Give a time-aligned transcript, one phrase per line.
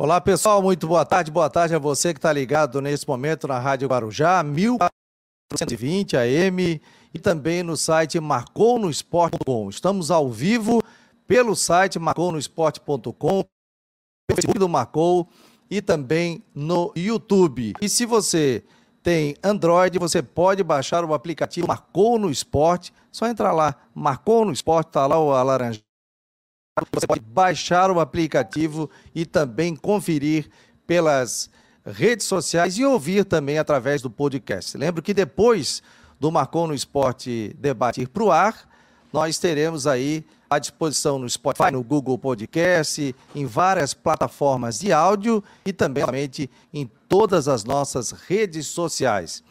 [0.00, 1.28] Olá pessoal, muito boa tarde.
[1.28, 6.80] Boa tarde a você que está ligado nesse momento na Rádio Guarujá, 1420 AM
[7.12, 9.68] e também no site marconosport.com.
[9.68, 10.80] Estamos ao vivo
[11.26, 13.44] pelo site marconosport.com,
[14.30, 15.28] Facebook do Marcou
[15.68, 17.72] e também no YouTube.
[17.82, 18.62] E se você
[19.02, 22.94] tem Android, você pode baixar o aplicativo Marcou no Esporte.
[23.10, 25.87] Só entrar lá, Marcou no Esporte, está lá o alaranjado
[26.92, 30.48] você pode baixar o aplicativo e também conferir
[30.86, 31.50] pelas
[31.84, 34.76] redes sociais e ouvir também através do podcast.
[34.76, 35.82] Lembro que depois
[36.20, 38.68] do Marcou no Esporte Debate ir para o ar,
[39.12, 45.42] nós teremos aí à disposição no Spotify, no Google Podcast, em várias plataformas de áudio
[45.64, 46.04] e também
[46.72, 49.42] em todas as nossas redes sociais.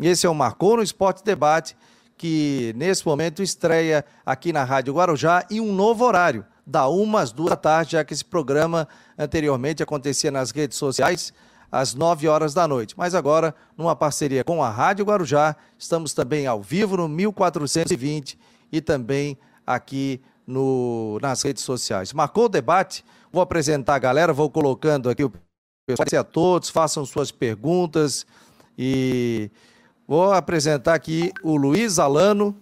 [0.00, 1.76] Esse é o Marcou no Esporte Debate,
[2.16, 7.32] que nesse momento estreia aqui na Rádio Guarujá em um novo horário da uma às
[7.32, 8.86] duas da tarde, já que esse programa
[9.16, 11.32] anteriormente acontecia nas redes sociais
[11.72, 12.94] às 9 horas da noite.
[12.96, 18.38] Mas agora, numa parceria com a Rádio Guarujá, estamos também ao vivo no 1420
[18.70, 22.12] e também aqui no, nas redes sociais.
[22.12, 23.02] Marcou o debate?
[23.32, 25.32] Vou apresentar a galera, vou colocando aqui o
[25.86, 28.26] pessoal a todos, façam suas perguntas
[28.76, 29.50] e
[30.06, 32.54] vou apresentar aqui o Luiz Alano,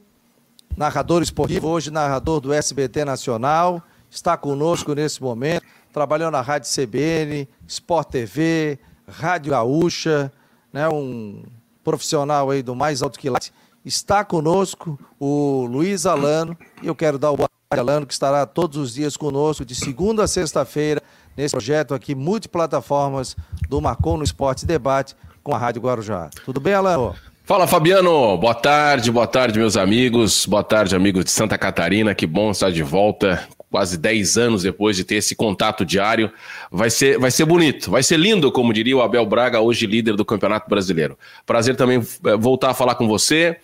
[0.76, 7.48] narrador esportivo, hoje narrador do SBT Nacional está conosco nesse momento, trabalhou na Rádio CBN,
[7.66, 10.32] Sport TV, Rádio Gaúcha,
[10.72, 11.42] né, um
[11.82, 13.52] profissional aí do mais alto quilate.
[13.84, 18.44] Está conosco o Luiz Alano, e eu quero dar o boa tarde Alano, que estará
[18.44, 21.00] todos os dias conosco, de segunda a sexta-feira,
[21.36, 23.36] nesse projeto aqui, multiplataformas
[23.68, 26.28] do Marcon no Esporte Debate, com a Rádio Guarujá.
[26.44, 27.14] Tudo bem, Alano?
[27.44, 32.26] Fala Fabiano, boa tarde, boa tarde meus amigos, boa tarde amigos de Santa Catarina, que
[32.26, 33.46] bom estar de volta
[33.76, 36.32] quase 10 anos depois de ter esse contato diário.
[36.72, 40.16] Vai ser, vai ser bonito, vai ser lindo, como diria o Abel Braga, hoje líder
[40.16, 41.18] do Campeonato Brasileiro.
[41.44, 43.58] Prazer também eh, voltar a falar com você.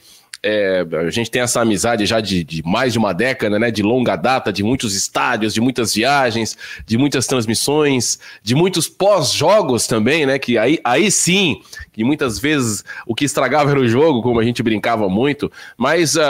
[0.44, 3.70] É, a gente tem essa amizade já de, de, mais de uma década, né?
[3.70, 9.86] De longa data, de muitos estádios, de muitas viagens, de muitas transmissões, de muitos pós-jogos
[9.86, 10.40] também, né?
[10.40, 11.61] Que aí, aí sim,
[11.92, 15.51] que muitas vezes o que estragava era o jogo, como a gente brincava muito.
[15.77, 16.20] Mas uh,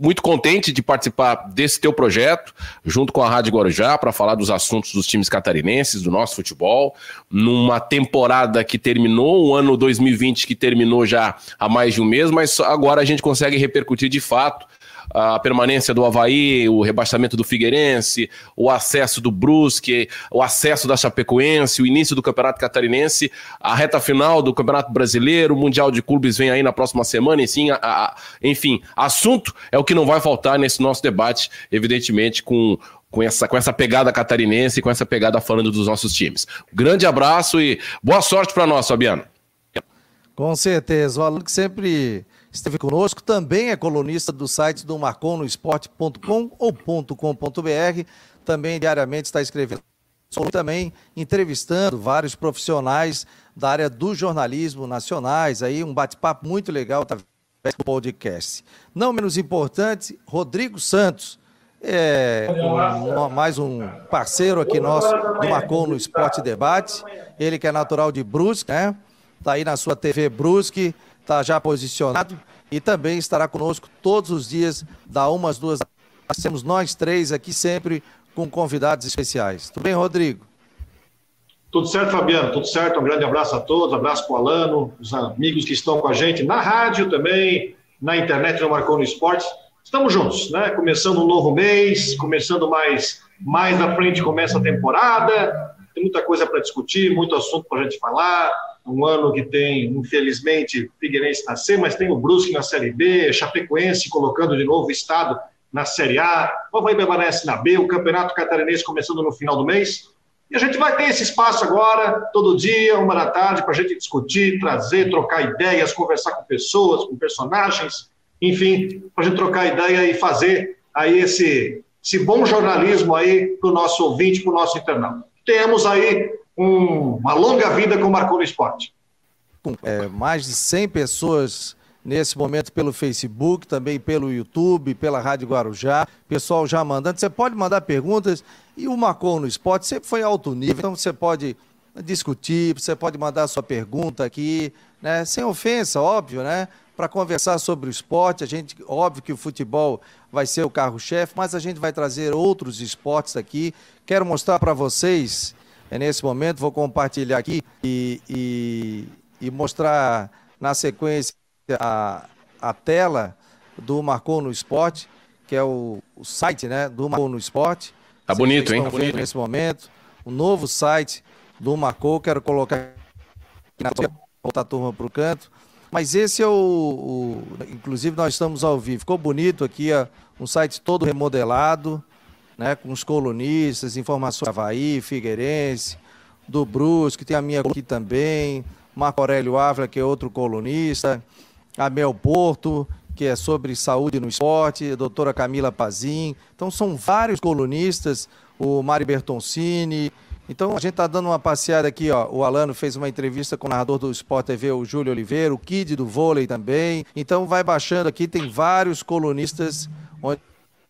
[0.00, 4.50] muito contente de participar desse teu projeto, junto com a Rádio Guarujá, para falar dos
[4.50, 6.94] assuntos dos times catarinenses, do nosso futebol,
[7.30, 12.30] numa temporada que terminou, um ano 2020 que terminou já há mais de um mês,
[12.30, 14.66] mas agora a gente consegue consegue repercutir de fato
[15.12, 20.96] a permanência do Havaí, o rebaixamento do Figueirense, o acesso do Brusque, o acesso da
[20.96, 26.00] Chapecoense, o início do Campeonato Catarinense, a reta final do Campeonato Brasileiro, o Mundial de
[26.00, 30.06] Clubes vem aí na próxima semana, enfim, a, a, enfim, assunto é o que não
[30.06, 32.78] vai faltar nesse nosso debate, evidentemente, com
[33.10, 36.46] com essa, com essa pegada catarinense, com essa pegada falando dos nossos times.
[36.72, 39.24] Grande abraço e boa sorte para nós, Fabiano.
[40.36, 46.50] Com certeza, o aluno que sempre esteve conosco, também é colunista do site do marconosport.com
[46.58, 48.04] ou .com.br,
[48.44, 49.82] também diariamente está escrevendo
[50.52, 57.24] também entrevistando vários profissionais da área do jornalismo nacionais, aí um bate-papo muito legal através
[57.76, 58.64] do podcast.
[58.94, 61.38] Não menos importante, Rodrigo Santos,
[61.82, 67.02] é um, mais um parceiro aqui nosso do Marcon no Esporte Debate,
[67.38, 68.94] ele que é natural de Brusque, né?
[69.42, 70.94] Tá aí na sua TV Brusque,
[71.30, 72.36] está já posicionado
[72.72, 75.78] e também estará conosco todos os dias, da umas duas.
[76.42, 78.02] Temos nós três aqui sempre
[78.34, 79.70] com convidados especiais.
[79.70, 80.44] Tudo bem, Rodrigo?
[81.70, 82.98] Tudo certo, Fabiano, tudo certo.
[82.98, 86.12] Um grande abraço a todos, abraço para o Alano, os amigos que estão com a
[86.12, 89.46] gente na rádio também, na internet no Marcou no Esporte.
[89.84, 90.70] Estamos juntos, né?
[90.70, 96.44] Começando um novo mês, começando mais, mais na frente começa a temporada, tem muita coisa
[96.44, 98.52] para discutir, muito assunto para a gente falar
[98.90, 103.32] um ano que tem, infelizmente, Figueirense na C, mas tem o Brusque na Série B,
[103.32, 105.38] Chapecoense colocando de novo o Estado
[105.72, 109.64] na Série A, o Havaí permanece na B, o Campeonato Catarinense começando no final do
[109.64, 110.08] mês.
[110.50, 113.74] E a gente vai ter esse espaço agora, todo dia, uma da tarde, para a
[113.74, 118.10] gente discutir, trazer, trocar ideias, conversar com pessoas, com personagens,
[118.42, 123.70] enfim, para a gente trocar ideia e fazer aí esse, esse bom jornalismo aí para
[123.70, 125.24] o nosso ouvinte, para o nosso internauta.
[125.46, 128.92] Temos aí um, uma longa vida com o Marcou Esporte.
[129.82, 131.74] É, mais de 100 pessoas
[132.04, 136.06] nesse momento pelo Facebook, também pelo YouTube, pela Rádio Guarujá.
[136.28, 137.18] Pessoal já mandando.
[137.18, 138.44] Você pode mandar perguntas
[138.76, 141.56] e o Marcou no Esporte sempre foi alto nível, então você pode
[142.04, 145.24] discutir, você pode mandar sua pergunta aqui, né?
[145.24, 146.68] Sem ofensa, óbvio, né?
[146.94, 151.32] Para conversar sobre o esporte, a gente, óbvio que o futebol vai ser o carro-chefe,
[151.34, 153.74] mas a gente vai trazer outros esportes aqui.
[154.04, 155.54] Quero mostrar para vocês
[155.90, 156.58] é nesse momento.
[156.58, 159.08] Vou compartilhar aqui e, e,
[159.40, 161.34] e mostrar na sequência
[161.78, 162.26] a,
[162.60, 163.36] a tela
[163.76, 165.08] do Marcou no Esporte,
[165.46, 167.94] que é o, o site né, do Marcou no Esporte.
[168.26, 168.84] Tá bonito, hein?
[168.84, 169.90] Tá bonito nesse momento.
[170.24, 171.24] O novo site
[171.58, 173.90] do Marcou, quero colocar aqui na
[174.42, 175.50] voltar a turma para o canto.
[175.90, 179.00] Mas esse é o, o, Inclusive, nós estamos ao vivo.
[179.00, 180.06] Ficou bonito aqui, ó,
[180.38, 182.02] um site todo remodelado,
[182.60, 182.76] né?
[182.76, 185.96] Com os colunistas, informações do Havaí, Figueirense,
[186.46, 188.62] do Brusque, tem a minha aqui também,
[188.94, 191.24] Marco Aurélio Ávila, que é outro colunista,
[191.78, 192.86] a Mel Porto,
[193.16, 196.36] que é sobre saúde no esporte, a doutora Camila Pazin.
[196.54, 198.28] Então, são vários colunistas,
[198.58, 200.12] o Mari Bertoncini,
[200.46, 202.28] então a gente está dando uma passeada aqui, ó.
[202.30, 205.58] O Alano fez uma entrevista com o narrador do Sport TV, o Júlio Oliveira, o
[205.58, 207.06] Kid do vôlei também.
[207.16, 209.88] Então vai baixando aqui, tem vários colunistas,
[210.22, 210.42] onde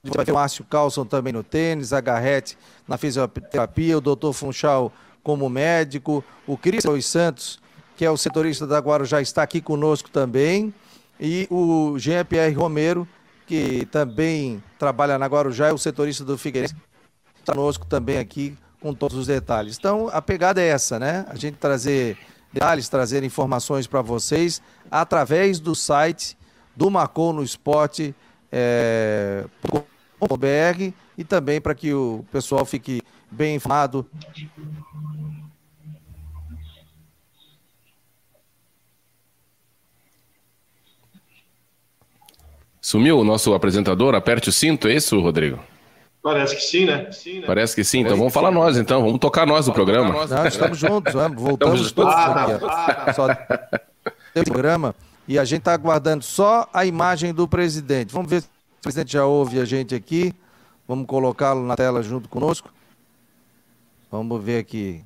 [0.02, 2.56] o Márcio Carlson também no tênis, a Garrete
[2.88, 4.92] na fisioterapia, o doutor Funchal
[5.22, 7.60] como médico, o Cris Santos,
[7.96, 10.72] que é o setorista da Guarujá, está aqui conosco também,
[11.20, 13.06] e o Jean-Pierre Romero,
[13.46, 16.74] que também trabalha na Guarujá, é o setorista do Figueirense,
[17.38, 19.76] está conosco também aqui com todos os detalhes.
[19.78, 21.26] Então, a pegada é essa, né?
[21.28, 22.16] A gente trazer
[22.50, 26.38] detalhes, trazer informações para vocês através do site
[26.74, 28.14] do Marcou no Esporte
[28.50, 29.44] é,
[30.20, 34.06] .br e também para que o pessoal fique bem informado.
[42.80, 44.14] Sumiu o nosso apresentador?
[44.14, 45.60] Aperte o cinto, é isso, Rodrigo?
[46.22, 47.10] Parece que sim, né?
[47.12, 47.46] Sim, né?
[47.46, 48.00] Parece que sim.
[48.00, 49.02] Então vamos falar nós, então.
[49.02, 50.12] Vamos tocar nós no programa.
[50.12, 50.30] Nós.
[50.30, 51.40] Não, estamos juntos, vamos.
[51.40, 52.64] voltamos estamos todos ah, aqui.
[52.64, 53.12] Ah, tá.
[53.12, 53.28] Só
[54.44, 54.94] programa
[55.26, 58.12] e a gente está aguardando só a imagem do presidente.
[58.12, 60.34] Vamos ver se o presidente já ouve a gente aqui.
[60.88, 62.68] Vamos colocá-lo na tela junto conosco.
[64.10, 65.04] Vamos ver aqui.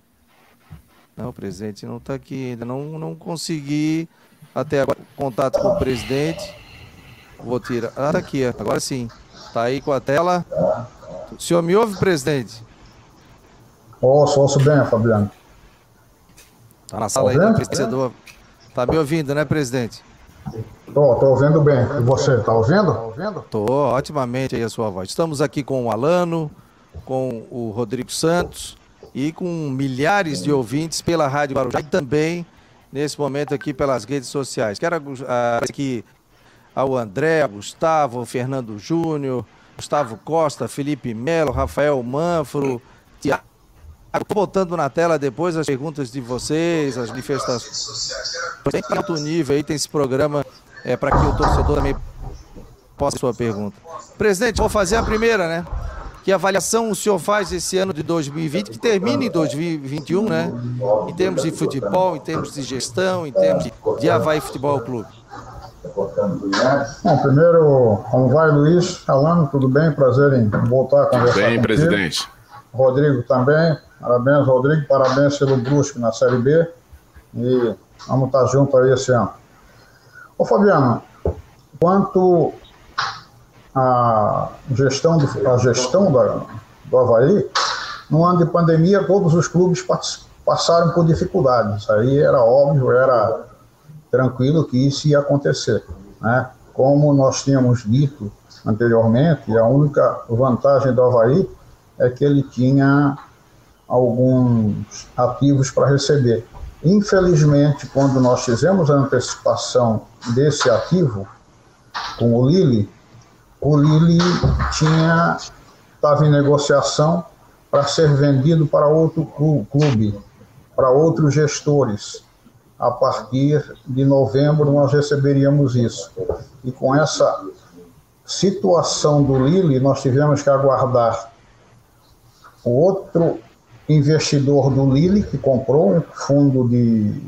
[1.16, 2.64] Não, o presidente não está aqui ainda.
[2.64, 4.08] Não, não consegui
[4.54, 6.54] até agora contato com o presidente.
[7.38, 7.92] Vou tirar.
[7.96, 9.08] Ah, tá aqui, agora sim.
[9.52, 10.44] Tá aí com a tela.
[11.30, 12.62] O senhor me ouve, presidente?
[14.00, 15.30] Ouço, ouço bem, Fabiano.
[16.88, 18.12] Tá na sala tá aí, vencedor.
[18.74, 20.02] Tá me ouvindo, né, presidente?
[20.92, 21.78] Tô, tô ouvindo bem.
[21.98, 22.92] E você, tá ouvindo?
[22.92, 23.44] Tá ouvindo?
[23.48, 25.08] Tô, otimamente aí a sua voz.
[25.08, 26.50] Estamos aqui com o Alano,
[27.04, 28.76] com o Rodrigo Santos
[29.14, 32.44] e com milhares de ouvintes pela Rádio Guarujá e também
[32.92, 34.76] nesse momento aqui pelas redes sociais.
[34.76, 35.24] Quero uh,
[35.62, 36.04] aqui
[36.74, 39.44] ao André, ao Gustavo, ao Fernando Júnior,
[39.76, 42.82] Gustavo Costa, Felipe Melo, Rafael Manfro,
[43.20, 43.53] Tiago.
[44.14, 48.12] Estou botando na tela depois as perguntas de vocês, as manifestações.
[48.70, 50.46] Tem alto nível aí, tem esse programa
[50.84, 51.96] é, para que o torcedor também
[52.96, 53.76] possa sua pergunta.
[54.16, 55.66] Presidente, vou fazer a primeira, né?
[56.22, 60.52] Que avaliação o senhor faz esse ano de 2020, que termina em 2021, né?
[61.08, 63.64] Em termos de futebol, em termos de gestão, em termos
[64.00, 65.08] de Havaí Futebol Clube.
[65.94, 69.02] Bom, primeiro, como vai, Luiz?
[69.06, 69.92] Alano, tudo bem?
[69.92, 71.62] Prazer em voltar a conversar Bem, contigo.
[71.62, 72.28] presidente.
[72.72, 73.76] Rodrigo também.
[74.04, 74.86] Parabéns, Rodrigo.
[74.86, 76.70] Parabéns pelo Brusque na Série B.
[77.36, 77.74] E
[78.06, 79.30] vamos estar juntos aí esse ano.
[80.36, 81.02] Ô, Fabiano,
[81.80, 82.52] quanto
[83.74, 85.26] à gestão do,
[85.58, 87.48] gestão do Havaí,
[88.10, 89.82] no ano de pandemia, todos os clubes
[90.44, 91.88] passaram por dificuldades.
[91.88, 93.46] Aí era óbvio, era
[94.10, 95.82] tranquilo que isso ia acontecer.
[96.20, 96.50] Né?
[96.74, 98.30] Como nós tínhamos dito
[98.66, 101.48] anteriormente, a única vantagem do Havaí
[101.98, 103.16] é que ele tinha
[103.88, 106.46] alguns ativos para receber.
[106.82, 110.02] Infelizmente, quando nós fizemos a antecipação
[110.34, 111.26] desse ativo
[112.18, 112.90] com o Lili,
[113.60, 114.18] o Lili
[114.72, 115.38] tinha
[115.94, 117.24] estava em negociação
[117.70, 120.18] para ser vendido para outro clube,
[120.76, 122.22] para outros gestores
[122.78, 126.10] a partir de novembro nós receberíamos isso.
[126.62, 127.46] E com essa
[128.24, 131.32] situação do Lille, nós tivemos que aguardar
[132.64, 133.38] o outro
[133.88, 137.22] investidor do Lille, que comprou um fundo de,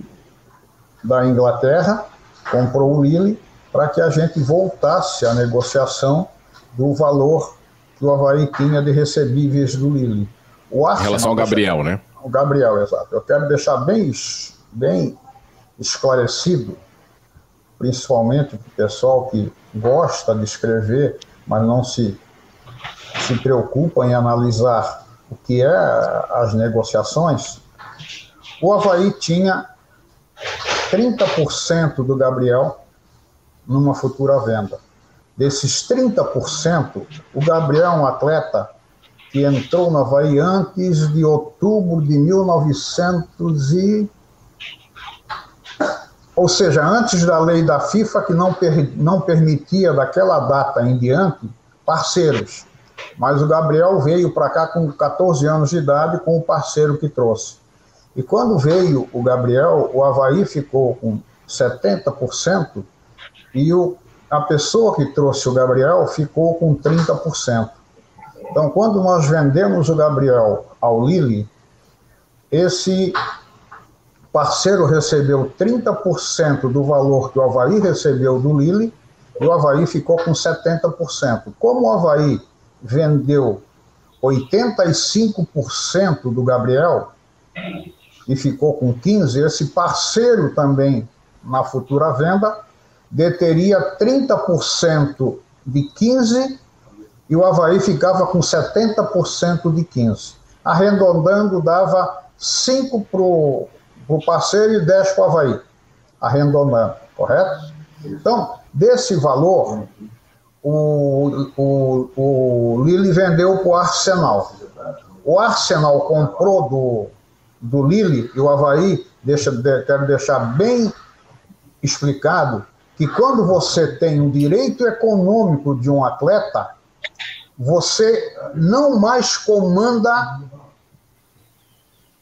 [1.04, 2.06] da Inglaterra,
[2.50, 3.38] comprou o Lille,
[3.72, 6.28] para que a gente voltasse à negociação
[6.76, 7.56] do valor
[7.98, 10.28] que o Havaí tinha de recebíveis do Lille.
[10.70, 12.00] O Arsenal, em relação ao Gabriel, né?
[12.22, 13.14] O Gabriel, exato.
[13.14, 14.10] Eu quero deixar bem,
[14.72, 15.18] bem
[15.78, 16.76] esclarecido,
[17.78, 22.18] principalmente para o pessoal que gosta de escrever, mas não se,
[23.26, 27.61] se preocupa em analisar o que é as negociações,
[28.62, 29.66] o Havaí tinha
[30.90, 32.85] 30% do Gabriel
[33.66, 34.78] numa futura venda.
[35.37, 38.71] Desses 30%, o Gabriel é um atleta
[39.30, 44.11] que entrou na Havaí antes de outubro de 1900 e...
[46.35, 48.92] Ou seja, antes da lei da FIFA que não, per...
[48.97, 51.49] não permitia daquela data em diante
[51.85, 52.65] parceiros.
[53.18, 57.08] Mas o Gabriel veio para cá com 14 anos de idade com o parceiro que
[57.08, 57.56] trouxe.
[58.14, 62.82] E quando veio o Gabriel, o Havaí ficou com 70%
[63.54, 63.96] e o,
[64.30, 67.70] a pessoa que trouxe o Gabriel ficou com 30%.
[68.50, 71.48] Então, quando nós vendemos o Gabriel ao Lili,
[72.50, 73.12] esse
[74.32, 78.92] parceiro recebeu 30% do valor que o Havaí recebeu do Lili
[79.40, 81.52] e o Havaí ficou com 70%.
[81.58, 82.40] Como o Havaí
[82.83, 83.62] vendeu
[84.23, 87.12] 85% do Gabriel
[88.28, 91.09] e ficou com 15%, esse parceiro também
[91.45, 92.61] na futura venda
[93.11, 96.59] deteria 30% de 15%
[97.28, 100.35] e o Havaí ficava com 70% de 15%.
[100.64, 103.68] Arredondando, dava 5% para o
[104.25, 105.61] parceiro e 10% para o Havaí.
[106.21, 107.73] Arredondando, correto?
[108.04, 109.87] Então, desse valor,
[110.68, 114.52] o, o, o Lille vendeu para o Arsenal.
[115.25, 117.06] O Arsenal comprou do,
[117.61, 119.52] do Lille e o Havaí, deixa,
[119.87, 120.92] quero deixar bem
[121.80, 126.70] explicado, que quando você tem um direito econômico de um atleta,
[127.56, 130.40] você não mais comanda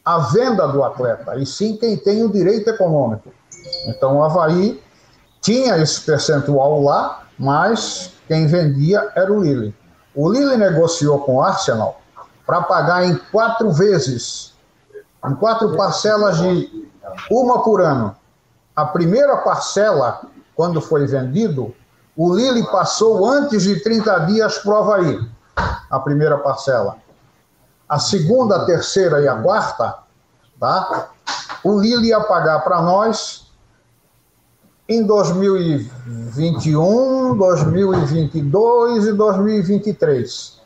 [0.05, 3.33] a venda do atleta, e sim quem tem o direito econômico.
[3.87, 4.83] Então o Havaí
[5.41, 9.75] tinha esse percentual lá, mas quem vendia era o Lille.
[10.15, 12.01] O Lille negociou com o Arsenal
[12.47, 14.55] para pagar em quatro vezes,
[15.27, 16.89] em quatro parcelas de
[17.31, 18.15] uma por ano.
[18.77, 20.23] A primeira parcela,
[20.55, 21.75] quando foi vendido,
[22.17, 25.31] o Lille passou antes de 30 dias para o Havaí,
[25.91, 26.97] a primeira parcela.
[27.89, 29.99] A segunda, a terceira e a quarta,
[30.59, 31.11] tá?
[31.63, 33.44] o Lille ia pagar para nós
[34.89, 40.61] em 2021, 2022 e 2023.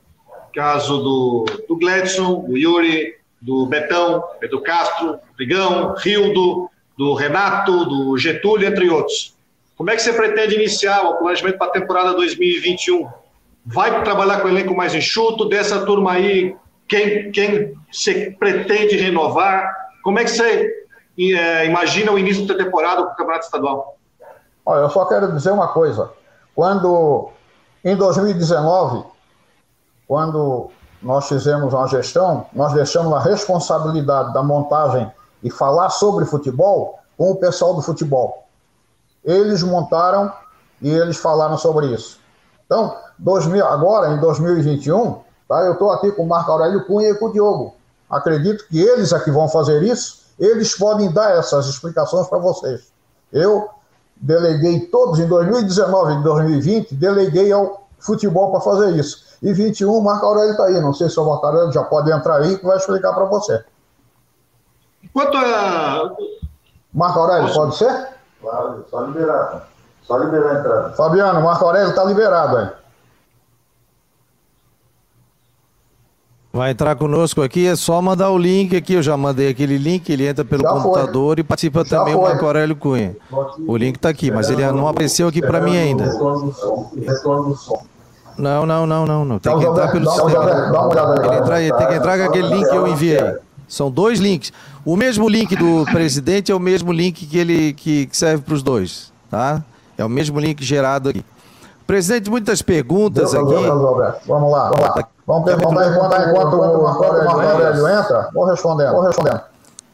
[0.55, 8.17] Caso do, do Gladson, do Yuri, do Betão, do Castro, Brigão, Rildo, do Renato, do
[8.17, 9.35] Getúlio, entre outros.
[9.75, 13.09] Como é que você pretende iniciar o planejamento para a temporada 2021?
[13.65, 15.49] Vai trabalhar com o elenco mais enxuto?
[15.49, 16.55] Dessa turma aí,
[16.91, 19.73] quem, quem você pretende renovar?
[20.03, 20.69] Como é que você
[21.17, 23.97] é, imagina o início da temporada com o Campeonato Estadual?
[24.65, 26.11] Olha, eu só quero dizer uma coisa.
[26.53, 27.29] Quando,
[27.81, 29.05] em 2019,
[30.05, 30.69] quando
[31.01, 35.09] nós fizemos uma gestão, nós deixamos a responsabilidade da montagem
[35.41, 38.49] e falar sobre futebol com o pessoal do futebol.
[39.23, 40.29] Eles montaram
[40.81, 42.19] e eles falaram sobre isso.
[42.65, 47.15] Então, 2000, agora, em 2021, tá, eu estou aqui com o Marco Aurélio Cunha e
[47.15, 47.75] com o Diogo.
[48.09, 52.91] Acredito que eles é que vão fazer isso, eles podem dar essas explicações para vocês.
[53.31, 53.69] Eu
[54.15, 59.31] deleguei todos em 2019 e 2020, deleguei ao futebol para fazer isso.
[59.41, 60.79] E 21, o Marco Aurélio está aí.
[60.79, 63.63] Não sei se o Marco Aurélio já pode entrar aí que vai explicar para você.
[65.13, 66.11] Quanto a.
[66.93, 67.59] Marco Aurélio, Posso...
[67.59, 68.07] pode ser?
[68.41, 69.67] Claro, só liberar.
[70.03, 70.89] Só liberar a entrada.
[70.93, 72.80] Fabiano, Marco Aurélio está liberado aí.
[76.53, 78.93] Vai entrar conosco aqui, é só mandar o link aqui.
[78.93, 81.41] Eu já mandei aquele link, ele entra pelo já computador foi.
[81.41, 82.21] e participa já também foi.
[82.21, 83.15] o Marco Aurélio Cunha.
[83.65, 86.05] O link está aqui, mas ele não apareceu aqui para mim ainda.
[88.37, 89.39] Não, não, não, não, não.
[89.39, 90.43] Tem que entrar pelo sistema.
[91.23, 93.35] Ele, entrar, ele tem que entrar com aquele link que eu enviei.
[93.67, 94.51] São dois links.
[94.83, 98.61] O mesmo link do presidente é o mesmo link que ele que serve para os
[98.61, 99.63] dois, tá?
[99.97, 101.23] É o mesmo link gerado aqui.
[101.85, 103.43] Presidente, muitas perguntas aqui.
[103.43, 105.07] Vamos lá, vamos lá.
[105.27, 108.29] Vamos perguntar enquanto, enquanto o Marco Aurélio entra.
[108.33, 109.41] Vou respondendo, vou respondendo.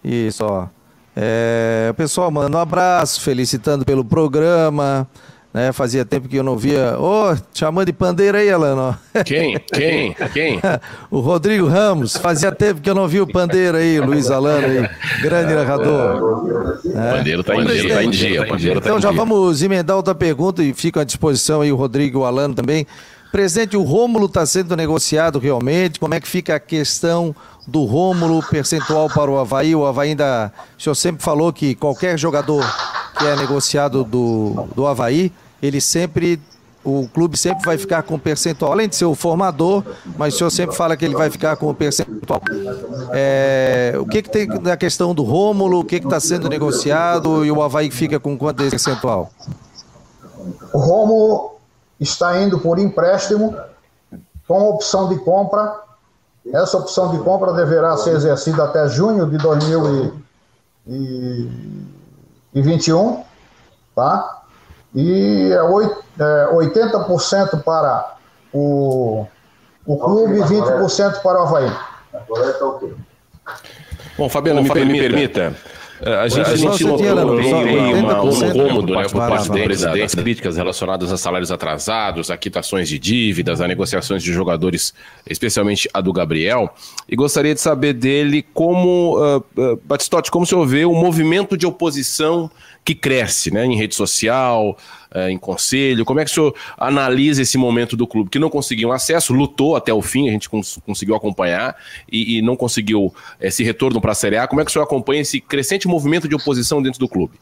[0.04, 0.68] Isso, ó.
[1.16, 5.08] É, pessoal, mandando um abraço, felicitando pelo programa.
[5.54, 5.72] Né?
[5.72, 6.98] Fazia tempo que eu não via.
[7.00, 8.98] Ô, oh, chamando de pandeira aí, Alano.
[9.26, 9.60] Quem?
[9.74, 10.16] Quem?
[10.34, 10.60] Quem?
[11.10, 12.16] o Rodrigo Ramos.
[12.18, 14.90] Fazia tempo que eu não vi o pandeira aí, Luiz Alano aí.
[15.22, 16.80] Grande narrador.
[16.94, 17.18] É.
[17.18, 18.46] Pandeiro tá em dia, tá em dia.
[18.46, 22.20] Pandeiro então tá já vamos emendar outra pergunta e fica à disposição aí o Rodrigo
[22.20, 22.86] e o Alano também.
[23.32, 26.00] Presidente, o Rômulo está sendo negociado realmente?
[26.00, 27.36] Como é que fica a questão
[27.68, 29.76] do Rômulo, percentual para o Havaí?
[29.76, 30.52] O Havaí ainda.
[30.78, 32.66] O senhor sempre falou que qualquer jogador
[33.18, 36.40] que é negociado do, do Havaí, ele sempre
[36.88, 39.84] o clube sempre vai ficar com percentual, além de ser o formador,
[40.18, 42.42] mas o senhor sempre fala que ele vai ficar com o percentual.
[43.12, 47.52] É, o que, que tem na questão do Rômulo, o que está sendo negociado e
[47.52, 49.30] o Havaí fica com quanto desse percentual?
[50.72, 51.58] O Rômulo
[52.00, 53.54] está indo por empréstimo
[54.48, 55.82] com opção de compra.
[56.54, 59.38] Essa opção de compra deverá ser exercida até junho de
[62.62, 63.24] 2021,
[63.96, 64.42] tá?
[64.96, 68.16] E é 80% é para
[68.54, 69.26] o,
[69.86, 71.72] o clube e 20% para o Havaí.
[72.14, 72.94] Agora está ok.
[74.18, 75.56] Bom, Fabiano, me, me permita.
[76.02, 80.00] É, a gente, a gente notou também uma, um incômodo né, por parte do presidente,
[80.00, 84.94] das críticas relacionadas a salários atrasados, a quitações de dívidas, a negociações de jogadores,
[85.28, 86.74] especialmente a do Gabriel.
[87.10, 91.58] E gostaria de saber dele como, uh, uh, Batistotti, como o senhor vê o movimento
[91.58, 92.50] de oposição
[92.86, 94.78] que cresce né, em rede social,
[95.16, 96.06] uh, em conselho.
[96.06, 99.76] Como é que o senhor analisa esse momento do clube que não conseguiu acesso, lutou
[99.76, 101.76] até o fim, a gente cons conseguiu acompanhar
[102.12, 104.48] e, e não conseguiu esse retorno para a Série A.
[104.48, 107.40] Como é que o senhor acompanha esse crescente movimento de oposição dentro do clube?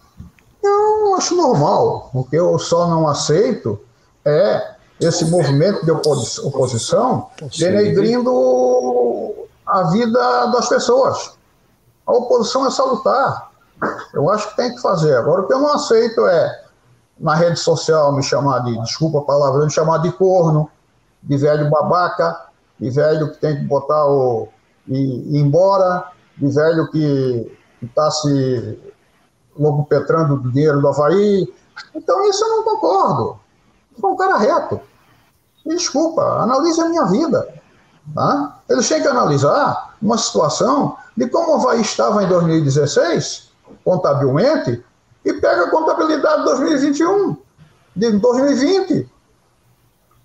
[0.63, 2.09] Não, acho normal.
[2.13, 3.79] O que eu só não aceito
[4.25, 8.31] é esse movimento de oposição denegrindo
[9.65, 11.33] a vida das pessoas.
[12.05, 13.51] A oposição é salutar.
[14.13, 15.15] Eu acho que tem que fazer.
[15.15, 16.64] Agora, o que eu não aceito é,
[17.19, 20.69] na rede social, me chamar de, desculpa a palavra, me chamar de corno,
[21.23, 22.47] de velho babaca,
[22.79, 24.49] de velho que tem que botar o.
[24.87, 28.79] e ir embora, de velho que está se
[29.57, 31.47] logopetrando do dinheiro do Havaí.
[31.93, 33.39] Então, isso eu não concordo.
[33.99, 34.79] sou um cara reto.
[35.65, 37.47] Me desculpa, analise a minha vida.
[38.13, 38.59] Tá?
[38.69, 43.45] Eles têm que analisar uma situação de como o Havaí estava em 2016
[43.83, 44.83] contabilmente
[45.25, 47.37] e pega a contabilidade de 2021,
[47.95, 49.09] de 2020,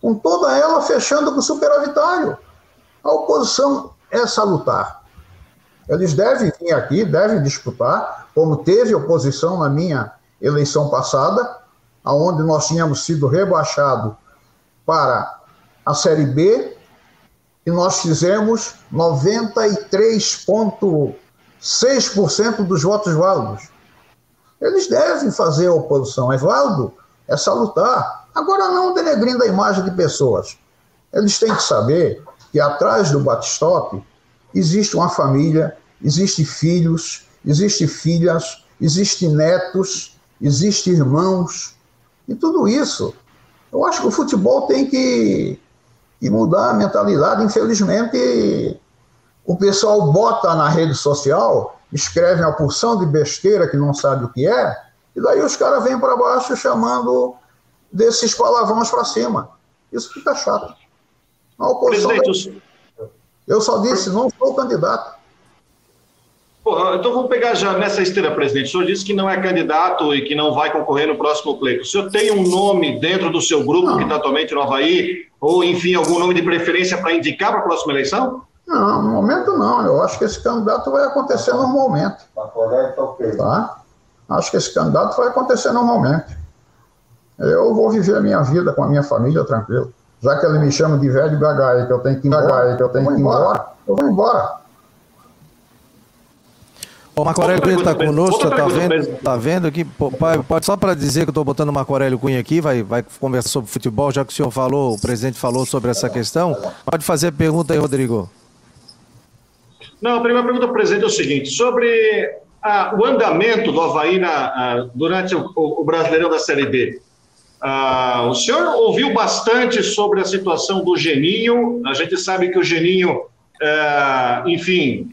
[0.00, 2.36] com toda ela fechando com superavitário.
[3.02, 5.02] A oposição é salutar.
[5.88, 11.58] Eles devem vir aqui, devem disputar, como teve oposição na minha eleição passada,
[12.04, 14.16] aonde nós tínhamos sido rebaixado
[14.84, 15.40] para
[15.84, 16.76] a Série B,
[17.64, 21.14] e nós fizemos 93 pontos
[21.60, 23.69] 6% dos votos válidos.
[24.60, 26.32] Eles devem fazer a oposição.
[26.32, 26.92] É válido,
[27.26, 28.28] é salutar.
[28.34, 30.58] Agora, não denegrindo a imagem de pessoas.
[31.12, 34.02] Eles têm que saber que atrás do Batistop
[34.54, 41.74] existe uma família, existe filhos, existe filhas, existe netos, existe irmãos.
[42.28, 43.14] E tudo isso.
[43.72, 45.58] Eu acho que o futebol tem que,
[46.20, 47.44] que mudar a mentalidade.
[47.44, 48.80] Infelizmente,
[49.44, 54.28] o pessoal bota na rede social, escreve uma porção de besteira que não sabe o
[54.28, 54.76] que é,
[55.14, 57.34] e daí os caras vêm para baixo chamando
[57.90, 59.50] desses palavrões para cima.
[59.92, 60.74] Isso fica chato.
[61.58, 62.62] A oposição Presidente,
[63.46, 65.18] eu só disse, não sou candidato.
[66.94, 68.68] então vamos pegar já nessa esteira, presidente.
[68.68, 71.82] O senhor disse que não é candidato e que não vai concorrer no próximo pleito.
[71.82, 73.96] O senhor tem um nome dentro do seu grupo não.
[73.96, 77.64] que está atualmente no Havaí, ou enfim, algum nome de preferência para indicar para a
[77.64, 78.42] próxima eleição?
[78.70, 79.84] Não, no momento não.
[79.84, 82.18] Eu acho que esse candidato vai acontecer normalmente.
[83.36, 83.78] Tá?
[84.28, 86.38] Acho que esse candidato vai acontecer normalmente.
[87.36, 89.92] Eu vou viver a minha vida com a minha família tranquilo.
[90.22, 92.82] Já que ele me chama de velho gagaia, que eu tenho que ir embora, que
[92.82, 94.60] eu tenho que ir embora, eu vou embora.
[97.16, 99.84] O Marco Aurélio Cunha está conosco, está vendo, tá vendo aqui?
[99.84, 103.04] Pode só para dizer que eu estou botando o Marco Aurélio Cunha aqui, vai, vai
[103.18, 106.56] conversar sobre futebol, já que o senhor falou, o presidente falou sobre essa questão.
[106.84, 108.30] Pode fazer a pergunta aí, Rodrigo.
[110.00, 114.28] Não, a primeira pergunta, presidente, é o seguinte: sobre ah, o andamento do Havaí na,
[114.28, 117.00] ah, durante o, o, Brasileirão da Série B.
[117.60, 121.82] Ah, o senhor ouviu bastante sobre a situação do Geninho.
[121.86, 123.26] A gente sabe que o Geninho,
[124.46, 125.10] enfim,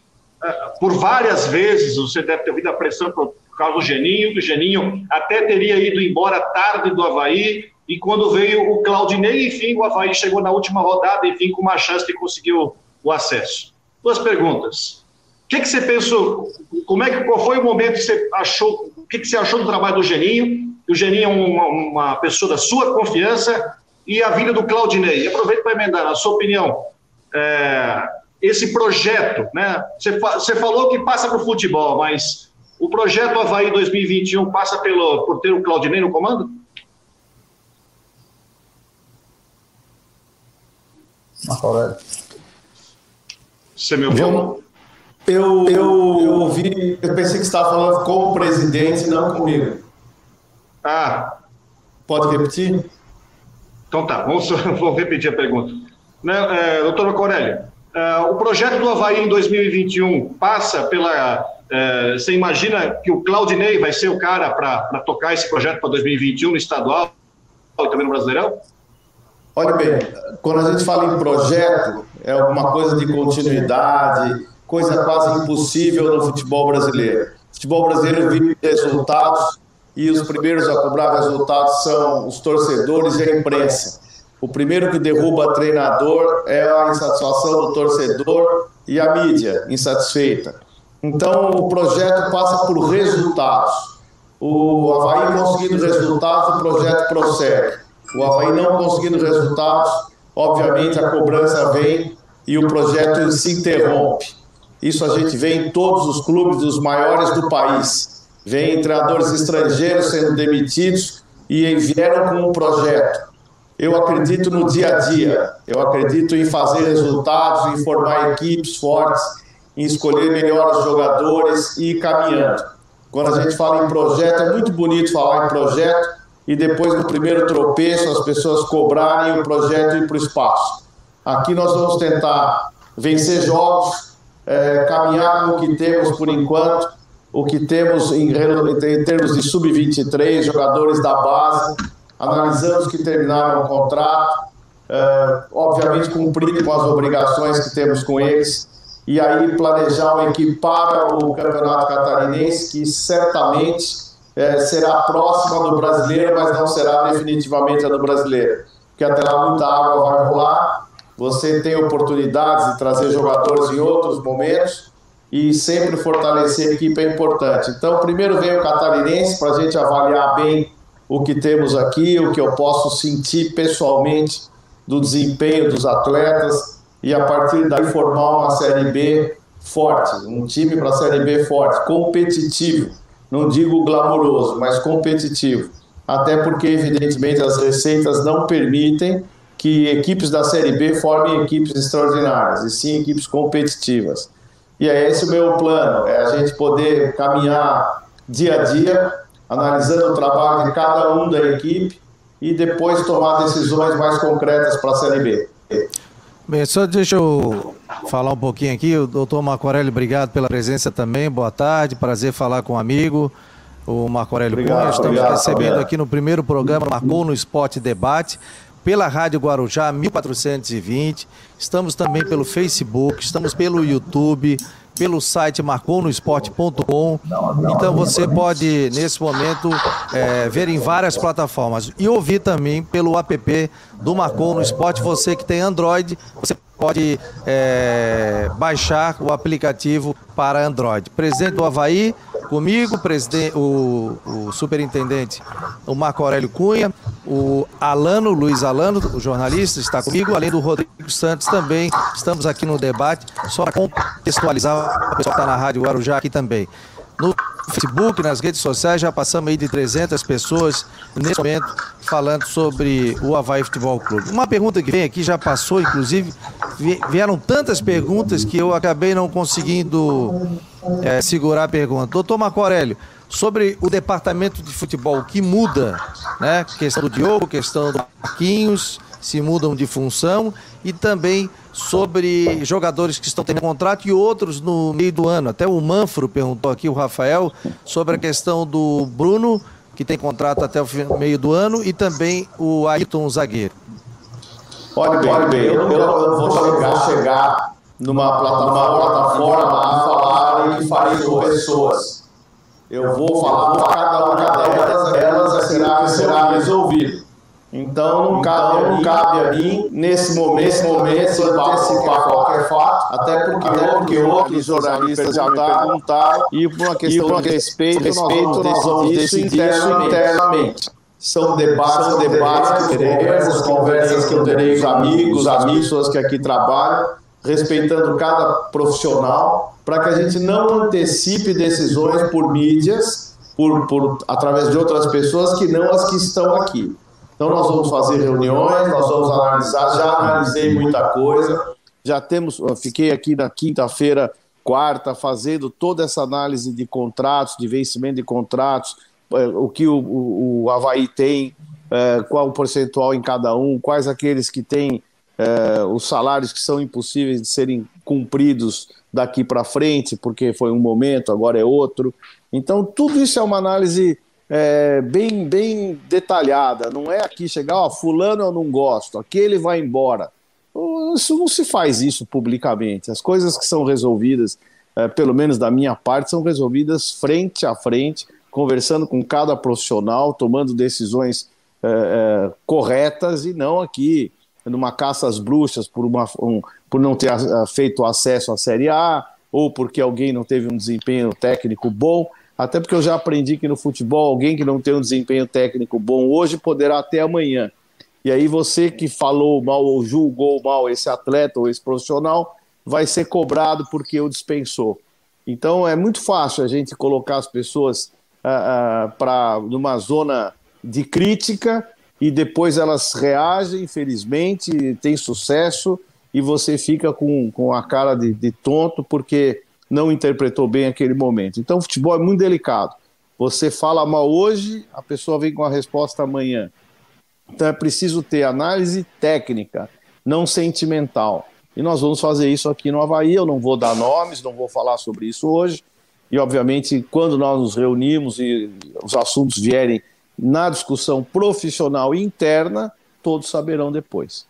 [0.80, 4.41] por várias vezes você deve ter ouvido a pressão por causa do Geninho, que o
[4.41, 7.65] Geninho até teria ido embora tarde do Havaí.
[7.88, 11.78] E quando veio o Claudinei, enfim, o Havaí chegou na última rodada, enfim, com uma
[11.78, 13.73] chance de conseguir o, o acesso.
[14.03, 15.05] Duas perguntas.
[15.45, 16.51] O que, que você pensou?
[16.86, 18.91] Como é que, qual foi o momento que você achou?
[18.97, 20.75] O que, que você achou do trabalho do Geninho?
[20.89, 25.27] O Geninho é uma, uma pessoa da sua confiança e a vinda do Claudinei.
[25.27, 26.86] Aproveito para emendar, na sua opinião,
[27.33, 28.03] é,
[28.41, 29.83] esse projeto, né?
[29.97, 35.25] Você, você falou que passa para o futebol, mas o projeto Havaí 2021 passa pelo,
[35.25, 36.49] por ter o Claudinei no comando?
[41.47, 41.97] Marco Aurélio.
[43.77, 44.63] Você me ouviu?
[45.27, 49.83] Eu, eu ouvi, eu pensei que você estava falando com o presidente, não comigo.
[50.83, 51.37] Ah.
[52.07, 52.89] Pode repetir?
[53.87, 55.71] Então tá, vamos, vou repetir a pergunta.
[56.23, 57.59] Né, é, doutor Corélio,
[57.93, 61.45] é, o projeto do Havaí em 2021 passa pela.
[61.69, 65.89] É, você imagina que o Claudinei vai ser o cara para tocar esse projeto para
[65.91, 67.13] 2021 no estadual
[67.79, 68.57] e também no Brasileirão?
[69.57, 69.97] Olha bem,
[70.43, 76.25] quando a gente fala em projeto, é alguma coisa de continuidade, coisa quase impossível no
[76.27, 77.31] futebol brasileiro.
[77.51, 79.57] O futebol brasileiro vive resultados
[79.95, 83.99] e os primeiros a cobrar resultados são os torcedores e a imprensa.
[84.39, 90.53] O primeiro que derruba treinador é a insatisfação do torcedor e a mídia insatisfeita.
[91.01, 93.73] Então, o projeto passa por resultados.
[94.39, 97.87] O Havaí conseguindo resultados, o projeto prossegue.
[98.15, 99.91] O Havaí não conseguindo resultados,
[100.35, 102.17] obviamente a cobrança vem
[102.47, 104.35] e o projeto se interrompe.
[104.81, 108.27] Isso a gente vê em todos os clubes dos maiores do país.
[108.45, 113.27] Vem treinadores estrangeiros sendo demitidos e vieram com um projeto.
[113.77, 119.21] Eu acredito no dia a dia, eu acredito em fazer resultados, em formar equipes fortes,
[119.75, 122.63] em escolher melhores jogadores e ir caminhando.
[123.11, 126.16] Quando a gente fala em projeto, é muito bonito falar em projeto
[126.47, 130.86] e depois no primeiro tropeço as pessoas cobrarem o projeto e ir para o espaço.
[131.25, 136.88] Aqui nós vamos tentar vencer jogos, é, caminhar com o que temos por enquanto,
[137.33, 141.75] o que temos em, em termos de sub-23, jogadores da base,
[142.17, 144.47] analisamos que terminaram o contrato,
[144.88, 148.69] é, obviamente cumprindo com as obrigações que temos com eles,
[149.05, 154.06] e aí planejar uma equipe para o Campeonato Catarinense, que certamente
[154.38, 159.50] é, será próxima do brasileiro, mas não será definitivamente a do brasileiro, porque até lá
[159.50, 164.91] muita água vai rolar, você tem oportunidades de trazer jogadores em outros momentos,
[165.32, 167.71] e sempre fortalecer a equipe é importante.
[167.71, 170.71] Então, primeiro vem o Catarinense para a gente avaliar bem
[171.10, 174.43] o que temos aqui, o que eu posso sentir pessoalmente
[174.88, 180.78] do desempenho dos atletas e a partir daí formar uma Série B forte, um time
[180.78, 182.91] para a Série B forte, competitivo,
[183.29, 185.69] não digo glamouroso, mas competitivo.
[186.07, 189.23] Até porque, evidentemente, as receitas não permitem
[189.57, 194.29] que equipes da Série B formem equipes extraordinárias, e sim equipes competitivas.
[194.79, 199.13] E é esse o meu plano, é a gente poder caminhar dia a dia
[199.49, 201.99] analisando o trabalho de cada um da equipe
[202.41, 205.49] e depois tomar decisões mais concretas para a Série B.
[206.49, 207.75] Bem, só deixa eu
[208.10, 208.95] falar um pouquinho aqui.
[208.95, 211.29] O doutor Marco Aurélio, obrigado pela presença também.
[211.29, 213.29] Boa tarde, prazer falar com o um amigo,
[213.86, 214.89] o Marco Aurélio obrigado, Cunha.
[214.91, 215.81] Estamos obrigado, recebendo obrigado.
[215.81, 218.39] aqui no primeiro programa Marcou no Esporte Debate,
[218.81, 221.27] pela Rádio Guarujá 1420.
[221.60, 224.55] Estamos também pelo Facebook, estamos pelo YouTube,
[224.97, 227.19] pelo site marconosport.com.
[227.71, 229.69] Então você pode, nesse momento,
[230.13, 231.91] é, ver em várias plataformas.
[231.97, 233.69] E ouvir também pelo app
[234.01, 235.01] do Marcou no Esporte.
[235.01, 241.09] Você que tem Android, você pode é, baixar o aplicativo para Android.
[241.09, 242.13] Presidente do Havaí,
[242.49, 245.41] comigo, presidente, o, o superintendente,
[245.85, 246.93] o Marco Aurélio Cunha,
[247.25, 251.89] o Alano, Luiz Alano, o jornalista, está comigo, além do Rodrigo Santos também.
[252.15, 256.67] Estamos aqui no debate, só para contextualizar, o pessoal está na Rádio Guarujá aqui também.
[257.19, 257.35] No
[257.69, 261.65] Facebook, nas redes sociais, já passamos aí de 300 pessoas nesse momento
[262.01, 264.30] falando sobre o Havaí Futebol Clube.
[264.30, 266.34] Uma pergunta que vem aqui, já passou, inclusive,
[267.10, 270.60] vieram tantas perguntas que eu acabei não conseguindo
[271.01, 272.08] é, segurar a pergunta.
[272.08, 275.99] Doutor Marco Aurélio, sobre o departamento de futebol que muda,
[276.39, 276.65] né?
[276.80, 280.53] Questão do Diogo, questão do Marquinhos, se mudam de função
[280.88, 285.50] e também sobre jogadores que estão tendo contrato e outros no meio do ano.
[285.50, 287.52] Até o Manfro perguntou aqui, o Rafael,
[287.84, 289.62] sobre a questão do Bruno,
[289.97, 290.88] que tem contrato até o
[291.19, 293.73] meio do ano, e também o Ayrton, zagueiro.
[294.95, 300.82] Olha bem, olha bem eu, eu, eu vou chegar, chegar numa plataforma, plataforma a falar
[300.82, 302.23] e farei com pessoas.
[302.89, 307.26] Eu vou falar para cada uma delas, elas será, será resolvido.
[307.71, 313.13] Então não cabe, então, não cabe a mim, nesse momento, nesse momento antecipar qualquer fato,
[313.13, 318.03] até porque, até porque outros jornalistas já perguntaram e por uma questão, por de respeito,
[318.03, 320.91] respeito nós vamos decidir isso internamente.
[321.19, 326.17] São debates, são debates que teremos, conversas que eu terei com amigos, as pessoas que
[326.17, 327.10] aqui trabalham,
[327.43, 334.69] respeitando cada profissional, para que a gente não antecipe decisões por mídias, por, por, através
[334.69, 336.95] de outras pessoas que não as que estão aqui.
[337.38, 343.12] Então nós vamos fazer reuniões, nós vamos analisar, já analisei muita coisa, já temos, fiquei
[343.12, 348.97] aqui na quinta-feira, quarta, fazendo toda essa análise de contratos, de vencimento de contratos,
[349.32, 351.56] eh, o que o, o, o Havaí tem
[351.89, 355.02] é, qual o percentual em cada um, quais aqueles que têm
[355.38, 360.80] é, os salários que são impossíveis de serem cumpridos daqui para frente, porque foi um
[360.80, 362.13] momento, agora é outro.
[362.52, 366.89] Então, tudo isso é uma análise é, bem, bem detalhada.
[366.89, 370.31] Não é aqui chegar, ó, fulano eu não gosto, aquele vai embora.
[371.15, 373.10] Isso não se faz isso publicamente.
[373.10, 374.57] As coisas que são resolvidas,
[374.95, 380.33] é, pelo menos da minha parte, são resolvidas frente a frente, conversando com cada profissional,
[380.33, 381.49] tomando decisões
[381.83, 384.31] é, é, corretas e não aqui
[384.65, 388.89] numa caça às bruxas por, uma, um, por não ter a, feito acesso à Série
[388.89, 392.29] A ou porque alguém não teve um desempenho técnico bom.
[392.57, 395.99] Até porque eu já aprendi que no futebol, alguém que não tem um desempenho técnico
[395.99, 397.71] bom hoje poderá até amanhã.
[398.25, 403.05] E aí você que falou mal ou julgou mal esse atleta ou esse profissional vai
[403.05, 404.99] ser cobrado porque o dispensou.
[405.45, 408.11] Então é muito fácil a gente colocar as pessoas
[408.43, 411.87] ah, ah, para numa zona de crítica
[412.19, 415.99] e depois elas reagem, infelizmente, tem sucesso
[416.33, 421.13] e você fica com, com a cara de, de tonto porque não interpretou bem aquele
[421.13, 421.60] momento.
[421.60, 422.95] Então, o futebol é muito delicado.
[423.38, 426.71] Você fala mal hoje, a pessoa vem com a resposta amanhã.
[427.50, 429.89] Então, é preciso ter análise técnica,
[430.26, 431.47] não sentimental.
[431.76, 433.36] E nós vamos fazer isso aqui no Havaí.
[433.36, 435.84] Eu não vou dar nomes, não vou falar sobre isso hoje.
[436.32, 438.69] E, obviamente, quando nós nos reunimos e
[439.04, 440.02] os assuntos vierem
[440.38, 442.91] na discussão profissional interna,
[443.23, 444.45] todos saberão depois.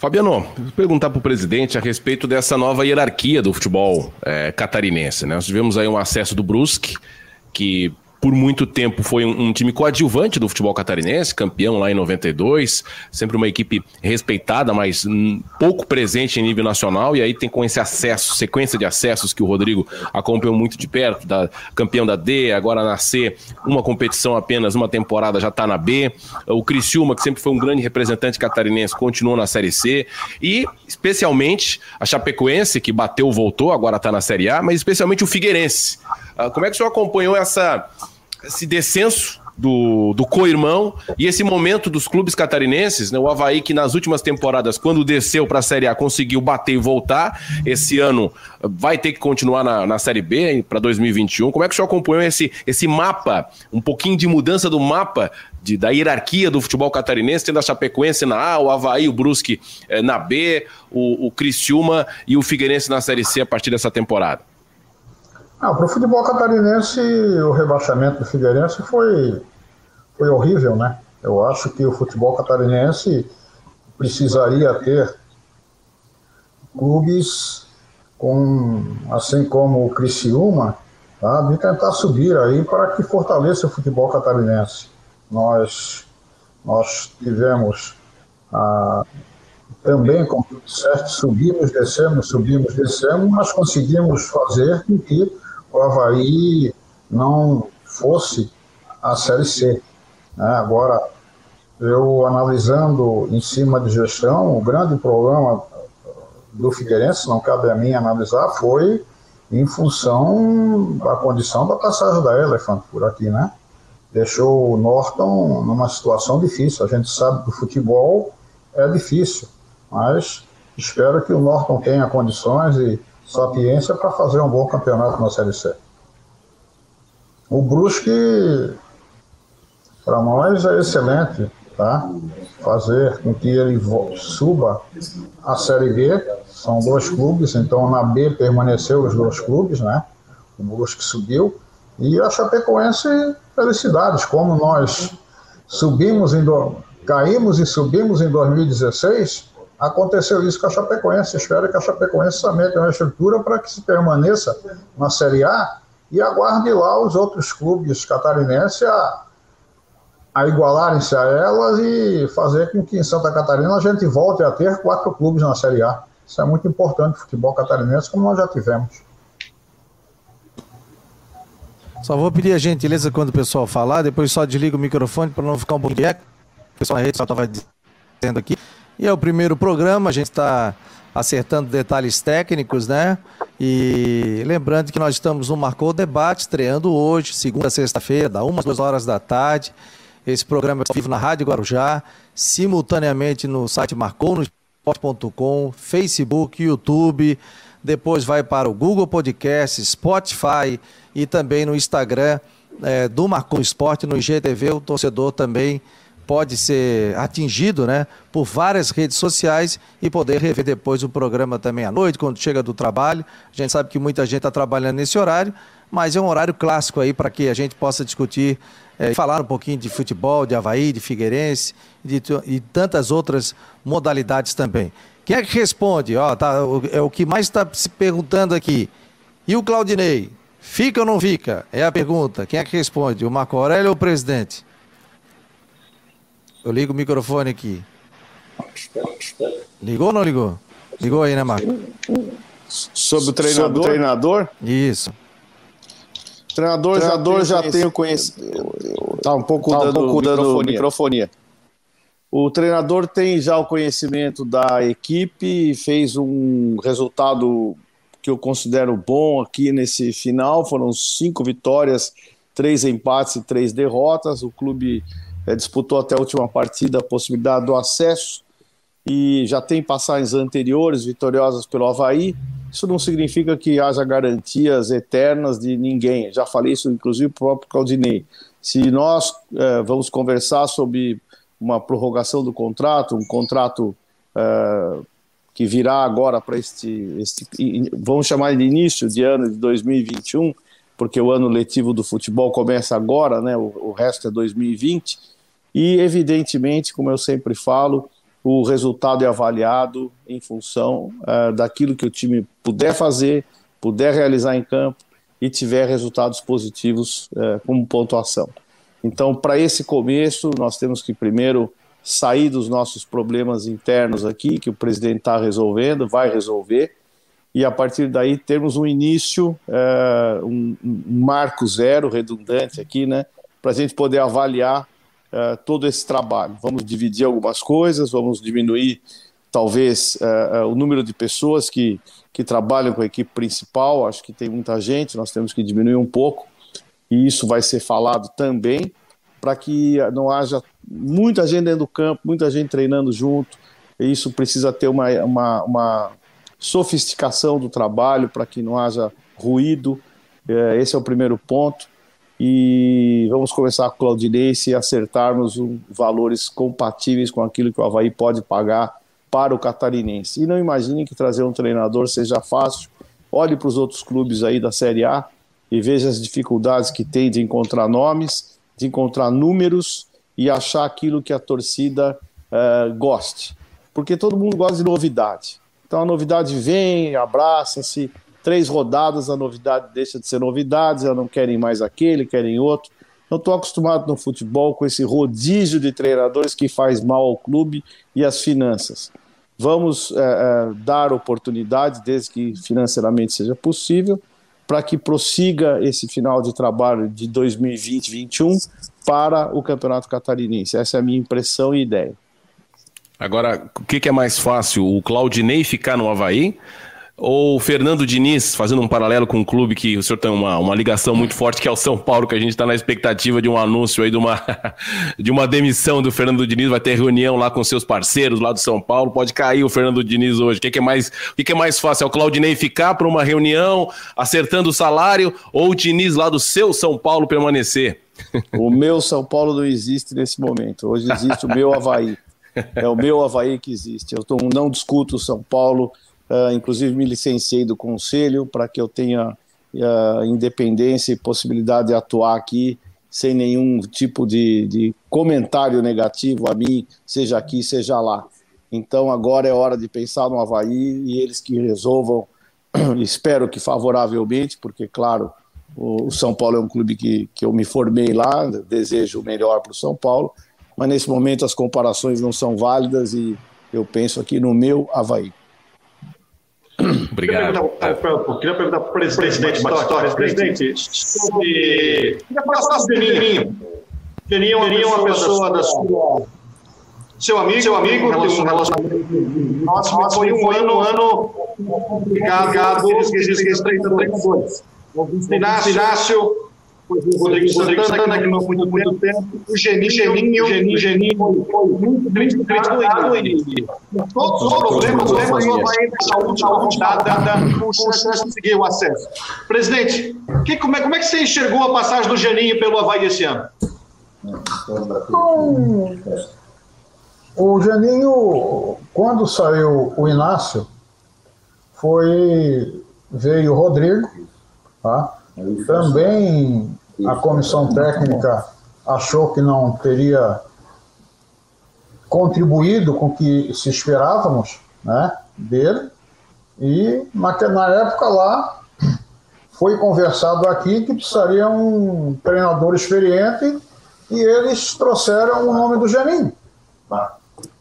[0.00, 5.26] Fabiano, perguntar para o presidente a respeito dessa nova hierarquia do futebol é, catarinense.
[5.26, 5.34] Né?
[5.34, 6.96] Nós tivemos aí um acesso do Brusque,
[7.52, 11.94] que por muito tempo foi um, um, time coadjuvante do futebol catarinense, campeão lá em
[11.94, 15.06] 92, sempre uma equipe respeitada, mas
[15.58, 19.42] pouco presente em nível nacional, e aí tem com esse acesso, sequência de acessos que
[19.42, 24.36] o Rodrigo acompanhou muito de perto, da, campeão da D, agora na C, uma competição
[24.36, 26.12] apenas, uma temporada já está na B,
[26.46, 30.06] o Criciúma, que sempre foi um grande representante catarinense, continuou na Série C,
[30.42, 35.26] e especialmente a Chapecoense, que bateu, voltou, agora está na Série A, mas especialmente o
[35.26, 35.98] Figueirense.
[36.38, 37.88] Uh, como é que o senhor acompanhou essa
[38.42, 43.18] esse descenso do, do co-irmão e esse momento dos clubes catarinenses, né?
[43.18, 46.76] O Havaí que nas últimas temporadas, quando desceu para a Série A, conseguiu bater e
[46.78, 47.38] voltar.
[47.66, 51.50] Esse ano vai ter que continuar na, na Série B para 2021.
[51.50, 55.30] Como é que o senhor acompanhou esse, esse mapa, um pouquinho de mudança do mapa
[55.62, 59.60] de, da hierarquia do futebol catarinense, tendo a Chapecoense na A, o Havaí, o Brusque
[59.90, 63.90] eh, na B, o, o Criciúma e o Figueirense na Série C a partir dessa
[63.90, 64.49] temporada?
[65.60, 69.44] Ah, para o futebol catarinense, o rebaixamento do Figueirense foi,
[70.16, 70.98] foi horrível, né?
[71.22, 73.30] Eu acho que o futebol catarinense
[73.98, 75.14] precisaria ter
[76.74, 77.66] clubes
[78.16, 80.78] com, assim como o Criciúma,
[81.20, 84.88] tá, de tentar subir aí para que fortaleça o futebol catarinense.
[85.30, 86.06] Nós,
[86.64, 87.94] nós tivemos
[88.50, 89.04] ah,
[89.82, 95.39] também, como certo, subimos, descemos, subimos, descemos, mas conseguimos fazer com que
[95.72, 96.74] o Havaí
[97.10, 98.50] não fosse
[99.02, 99.82] a Série C.
[100.36, 100.46] Né?
[100.46, 101.00] Agora,
[101.80, 105.62] eu analisando em cima de gestão, o grande problema
[106.52, 109.04] do Figueirense, não cabe a mim analisar, foi
[109.50, 113.52] em função da condição da passagem da Elephant por aqui, né?
[114.12, 116.84] Deixou o Norton numa situação difícil.
[116.84, 118.32] A gente sabe que o futebol
[118.74, 119.48] é difícil,
[119.90, 120.44] mas
[120.76, 125.52] espero que o Norton tenha condições e sapiência para fazer um bom campeonato na Série
[125.52, 125.72] C.
[127.48, 128.74] O Brusque,
[130.04, 132.10] para nós, é excelente, tá?
[132.60, 133.80] Fazer com que ele
[134.16, 134.80] suba
[135.44, 140.04] a Série B, são dois clubes, então na B permaneceu os dois clubes, né?
[140.58, 141.56] O Brusque subiu.
[141.98, 143.08] E a Chapecoense,
[143.54, 145.12] felicidades, como nós
[145.66, 146.44] subimos em
[147.06, 151.38] caímos e subimos em 2016, Aconteceu isso com a Chapecoense.
[151.38, 154.54] Espero que a Chapecoense também tenha uma estrutura para que se permaneça
[154.98, 155.78] na Série A
[156.12, 159.24] e aguarde lá os outros clubes catarinenses a,
[160.34, 164.50] a igualarem-se a elas e fazer com que em Santa Catarina a gente volte a
[164.50, 166.02] ter quatro clubes na Série A.
[166.26, 169.02] Isso é muito importante no futebol catarinense, como nós já tivemos.
[172.02, 175.44] Só vou pedir a gentileza quando o pessoal falar, depois só desliga o microfone para
[175.44, 176.22] não ficar um pouco de eco.
[176.76, 178.59] O pessoal na rede só estava dizendo aqui.
[179.00, 180.74] E é o primeiro programa, a gente está
[181.14, 183.16] acertando detalhes técnicos, né?
[183.58, 188.64] E lembrando que nós estamos no Marcou Debate, estreando hoje, segunda sexta-feira, da uma às
[188.66, 189.72] duas horas da tarde.
[190.26, 192.02] Esse programa é vivo na Rádio Guarujá,
[192.34, 197.38] simultaneamente no site marcounosport.com, Facebook, YouTube,
[197.82, 200.78] depois vai para o Google Podcast, Spotify
[201.14, 202.38] e também no Instagram
[202.82, 205.80] é, do Marcou Esporte no IGTV, o torcedor também
[206.30, 211.84] pode ser atingido né, por várias redes sociais e poder rever depois o programa também
[211.84, 213.24] à noite, quando chega do trabalho.
[213.52, 215.52] A gente sabe que muita gente está trabalhando nesse horário,
[215.90, 218.60] mas é um horário clássico aí para que a gente possa discutir
[218.96, 221.74] é, falar um pouquinho de futebol, de Havaí, de Figueirense
[222.04, 223.52] de, e tantas outras
[223.84, 224.92] modalidades também.
[225.24, 226.16] Quem é que responde?
[226.16, 226.58] Ó, tá,
[226.92, 228.88] é o que mais está se perguntando aqui.
[229.48, 230.30] E o Claudinei?
[230.60, 231.66] Fica ou não fica?
[231.72, 232.46] É a pergunta.
[232.46, 233.26] Quem é que responde?
[233.26, 234.69] O Marco Aurélio ou o presidente?
[236.64, 237.82] Eu ligo o microfone aqui.
[239.82, 240.58] Ligou ou não ligou?
[241.00, 241.78] Ligou aí, né, Marco?
[242.68, 243.64] Sobre o treinador?
[243.64, 244.48] Sobre o treinador?
[244.62, 245.10] Isso.
[246.50, 248.76] O treinador, treinador já, tem o conhecimento.
[249.16, 250.72] Está um pouco tá dando, um pouco dando microfonia.
[250.72, 251.30] microfonia.
[252.30, 257.76] O treinador tem já o conhecimento da equipe, fez um resultado
[258.22, 260.64] que eu considero bom aqui nesse final.
[260.64, 262.12] Foram cinco vitórias,
[262.54, 264.42] três empates e três derrotas.
[264.42, 265.02] O clube
[265.46, 268.42] é, disputou até a última partida a possibilidade do acesso
[269.06, 272.34] e já tem passagens anteriores vitoriosas pelo Havaí.
[272.70, 276.32] Isso não significa que haja garantias eternas de ninguém.
[276.32, 278.24] Já falei isso, inclusive, o próprio Claudinei.
[278.62, 281.20] Se nós é, vamos conversar sobre
[281.60, 283.94] uma prorrogação do contrato, um contrato
[284.36, 285.00] é,
[285.52, 286.88] que virá agora para este,
[287.18, 287.46] este,
[287.92, 290.54] vamos chamar de início de ano de 2021,
[291.00, 293.56] porque o ano letivo do futebol começa agora, né?
[293.56, 295.18] O, o resto é 2020.
[295.74, 298.10] E evidentemente, como eu sempre falo,
[298.44, 303.46] o resultado é avaliado em função uh, daquilo que o time puder fazer,
[303.80, 304.98] puder realizar em campo
[305.40, 308.50] e tiver resultados positivos uh, como pontuação.
[309.02, 311.72] Então, para esse começo, nós temos que primeiro
[312.02, 316.94] sair dos nossos problemas internos aqui, que o presidente está resolvendo, vai resolver,
[317.54, 323.26] e a partir daí termos um início, uh, um, um, marco zero redundante aqui, né,
[323.60, 324.86] para a gente poder avaliar
[325.32, 326.56] uh, todo esse trabalho.
[326.62, 329.00] Vamos dividir algumas coisas, vamos diminuir
[329.50, 332.00] talvez uh, o número de pessoas que,
[332.32, 335.96] que trabalham com a equipe principal, acho que tem muita gente, nós temos que diminuir
[335.96, 336.46] um pouco,
[337.10, 338.92] e isso vai ser falado também,
[339.40, 343.58] para que não haja muita gente dentro do campo, muita gente treinando junto,
[343.98, 346.12] e isso precisa ter uma, uma, uma
[346.60, 349.98] sofisticação do trabalho para que não haja ruído.
[350.46, 351.88] É, esse é o primeiro ponto.
[352.38, 357.84] E vamos começar com o Claudinei se acertarmos um, valores compatíveis com aquilo que o
[357.84, 358.94] Havaí pode pagar
[359.30, 360.42] para o catarinense.
[360.42, 362.88] E não imaginem que trazer um treinador seja fácil.
[363.30, 365.26] Olhe para os outros clubes aí da Série A
[365.70, 370.06] e veja as dificuldades que tem de encontrar nomes, de encontrar números
[370.36, 372.18] e achar aquilo que a torcida
[372.50, 373.54] uh, goste.
[373.92, 375.59] Porque todo mundo gosta de novidade.
[375.90, 378.08] Então a novidade vem, abraça-se.
[378.44, 382.92] Três rodadas, a novidade deixa de ser novidade, já não querem mais aquele, querem outro.
[383.28, 387.82] Não estou acostumado no futebol com esse rodízio de treinadores que faz mal ao clube
[388.14, 389.10] e às finanças.
[389.58, 394.22] Vamos é, é, dar oportunidade, desde que financeiramente seja possível,
[394.68, 398.70] para que prossiga esse final de trabalho de 2020-21
[399.04, 400.76] para o Campeonato Catarinense.
[400.76, 402.14] Essa é a minha impressão e ideia.
[403.20, 404.86] Agora, o que, que, é mais fácil?
[404.86, 406.56] O Claudinei ficar no Havaí?
[407.18, 410.58] Ou o Fernando Diniz, fazendo um paralelo com um clube que o senhor tem uma,
[410.58, 413.42] uma ligação muito forte, que é o São Paulo, que a gente está na expectativa
[413.42, 414.42] de um anúncio aí de uma,
[415.20, 418.58] de uma demissão do Fernando Diniz, vai ter reunião lá com seus parceiros lá do
[418.58, 420.56] São Paulo, pode cair o Fernando Diniz hoje.
[420.56, 422.04] O que, que é, mais, o que, que é mais fácil?
[422.04, 426.40] É o Claudinei ficar para uma reunião, acertando o salário, ou o Diniz lá do
[426.40, 428.00] seu São Paulo permanecer?
[428.56, 430.88] O meu São Paulo não existe nesse momento.
[430.88, 432.16] Hoje existe o meu Havaí.
[432.74, 434.14] É o meu Havaí que existe.
[434.14, 435.92] Eu tô, não discuto São Paulo,
[436.28, 439.36] uh, inclusive me licenciei do conselho para que eu tenha
[439.74, 442.78] uh, independência e possibilidade de atuar aqui
[443.10, 448.24] sem nenhum tipo de, de comentário negativo a mim, seja aqui, seja lá.
[448.70, 452.26] Então agora é hora de pensar no Havaí e eles que resolvam,
[453.02, 455.32] espero que favoravelmente, porque, claro,
[455.76, 459.60] o São Paulo é um clube que, que eu me formei lá, desejo o melhor
[459.60, 460.32] para o São Paulo,
[460.80, 463.36] mas nesse momento as comparações não são válidas e
[463.70, 465.30] eu penso aqui no meu Havaí.
[467.12, 467.70] Obrigado.
[467.82, 472.16] Eu queria perguntar para o presidente, Batistotti, presidente, sobre...
[472.26, 473.56] Queria falar sobre o Geninho.
[474.26, 476.22] Geninho é uma pessoa da sua...
[477.18, 481.28] Seu amigo, seu amigo, tem um relacionamento próximo, foi um ano, um ano
[481.90, 484.64] complicado, eles que treinadores.
[485.30, 486.49] Inácio, o
[486.90, 492.82] Rodrigo Santana, que não foi muito tempo, o Geninho, Geninho, Geninho, Geninho foi muito criticado
[493.16, 493.66] e
[494.12, 499.08] todos os problemas, vai essa última rodada, o Santos conseguiu o acesso.
[499.46, 503.06] Presidente, que, como, é, como é que você enxergou a passagem do Geninho pelo Havaí
[503.06, 503.48] esse ano?
[507.36, 510.66] O Geninho, quando saiu o Inácio,
[511.74, 514.08] foi veio o Rodrigo,
[514.82, 515.20] tá?
[515.66, 518.46] também a comissão técnica
[518.86, 520.40] achou que não teria
[522.08, 525.90] contribuído com o que se esperávamos né, dele,
[526.58, 527.30] e na,
[527.70, 528.60] época lá
[529.52, 533.58] foi conversado aqui que precisaria um treinador experiente
[534.10, 536.32] e eles trouxeram o nome do Geninho.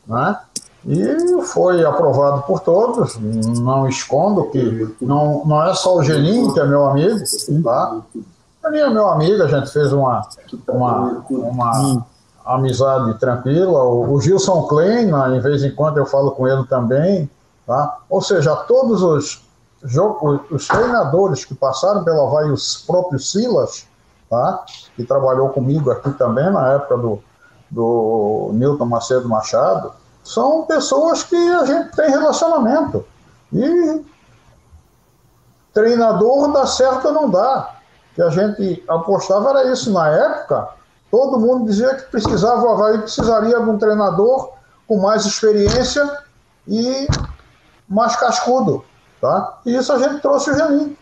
[0.07, 0.39] Né?
[0.85, 6.59] E foi aprovado por todos, não escondo que não, não é só o Geninho que
[6.59, 7.19] é meu amigo,
[7.63, 8.01] tá?
[8.63, 10.27] Geninho é meu amigo, a gente fez uma,
[10.67, 12.05] uma, uma
[12.45, 13.83] amizade tranquila.
[13.83, 17.29] O, o Gilson Klein, né, em vez em quando eu falo com ele também,
[17.65, 17.99] tá?
[18.09, 19.41] Ou seja, todos os,
[20.51, 23.87] os treinadores que passaram pela Havaí, os próprios Silas,
[24.29, 24.65] tá?
[24.95, 27.23] que trabalhou comigo aqui também na época do,
[27.69, 29.93] do Newton Macedo Machado,
[30.23, 33.05] são pessoas que a gente tem relacionamento.
[33.53, 34.05] E
[35.73, 37.78] treinador dá certo ou não dá.
[38.19, 39.93] Que a gente apostava era isso.
[39.93, 40.67] Na época,
[41.09, 44.49] todo mundo dizia que precisava, o precisaria de um treinador
[44.85, 46.05] com mais experiência
[46.67, 47.07] e
[47.87, 48.83] mais cascudo.
[49.21, 49.59] Tá?
[49.65, 50.97] E isso a gente trouxe o Janin.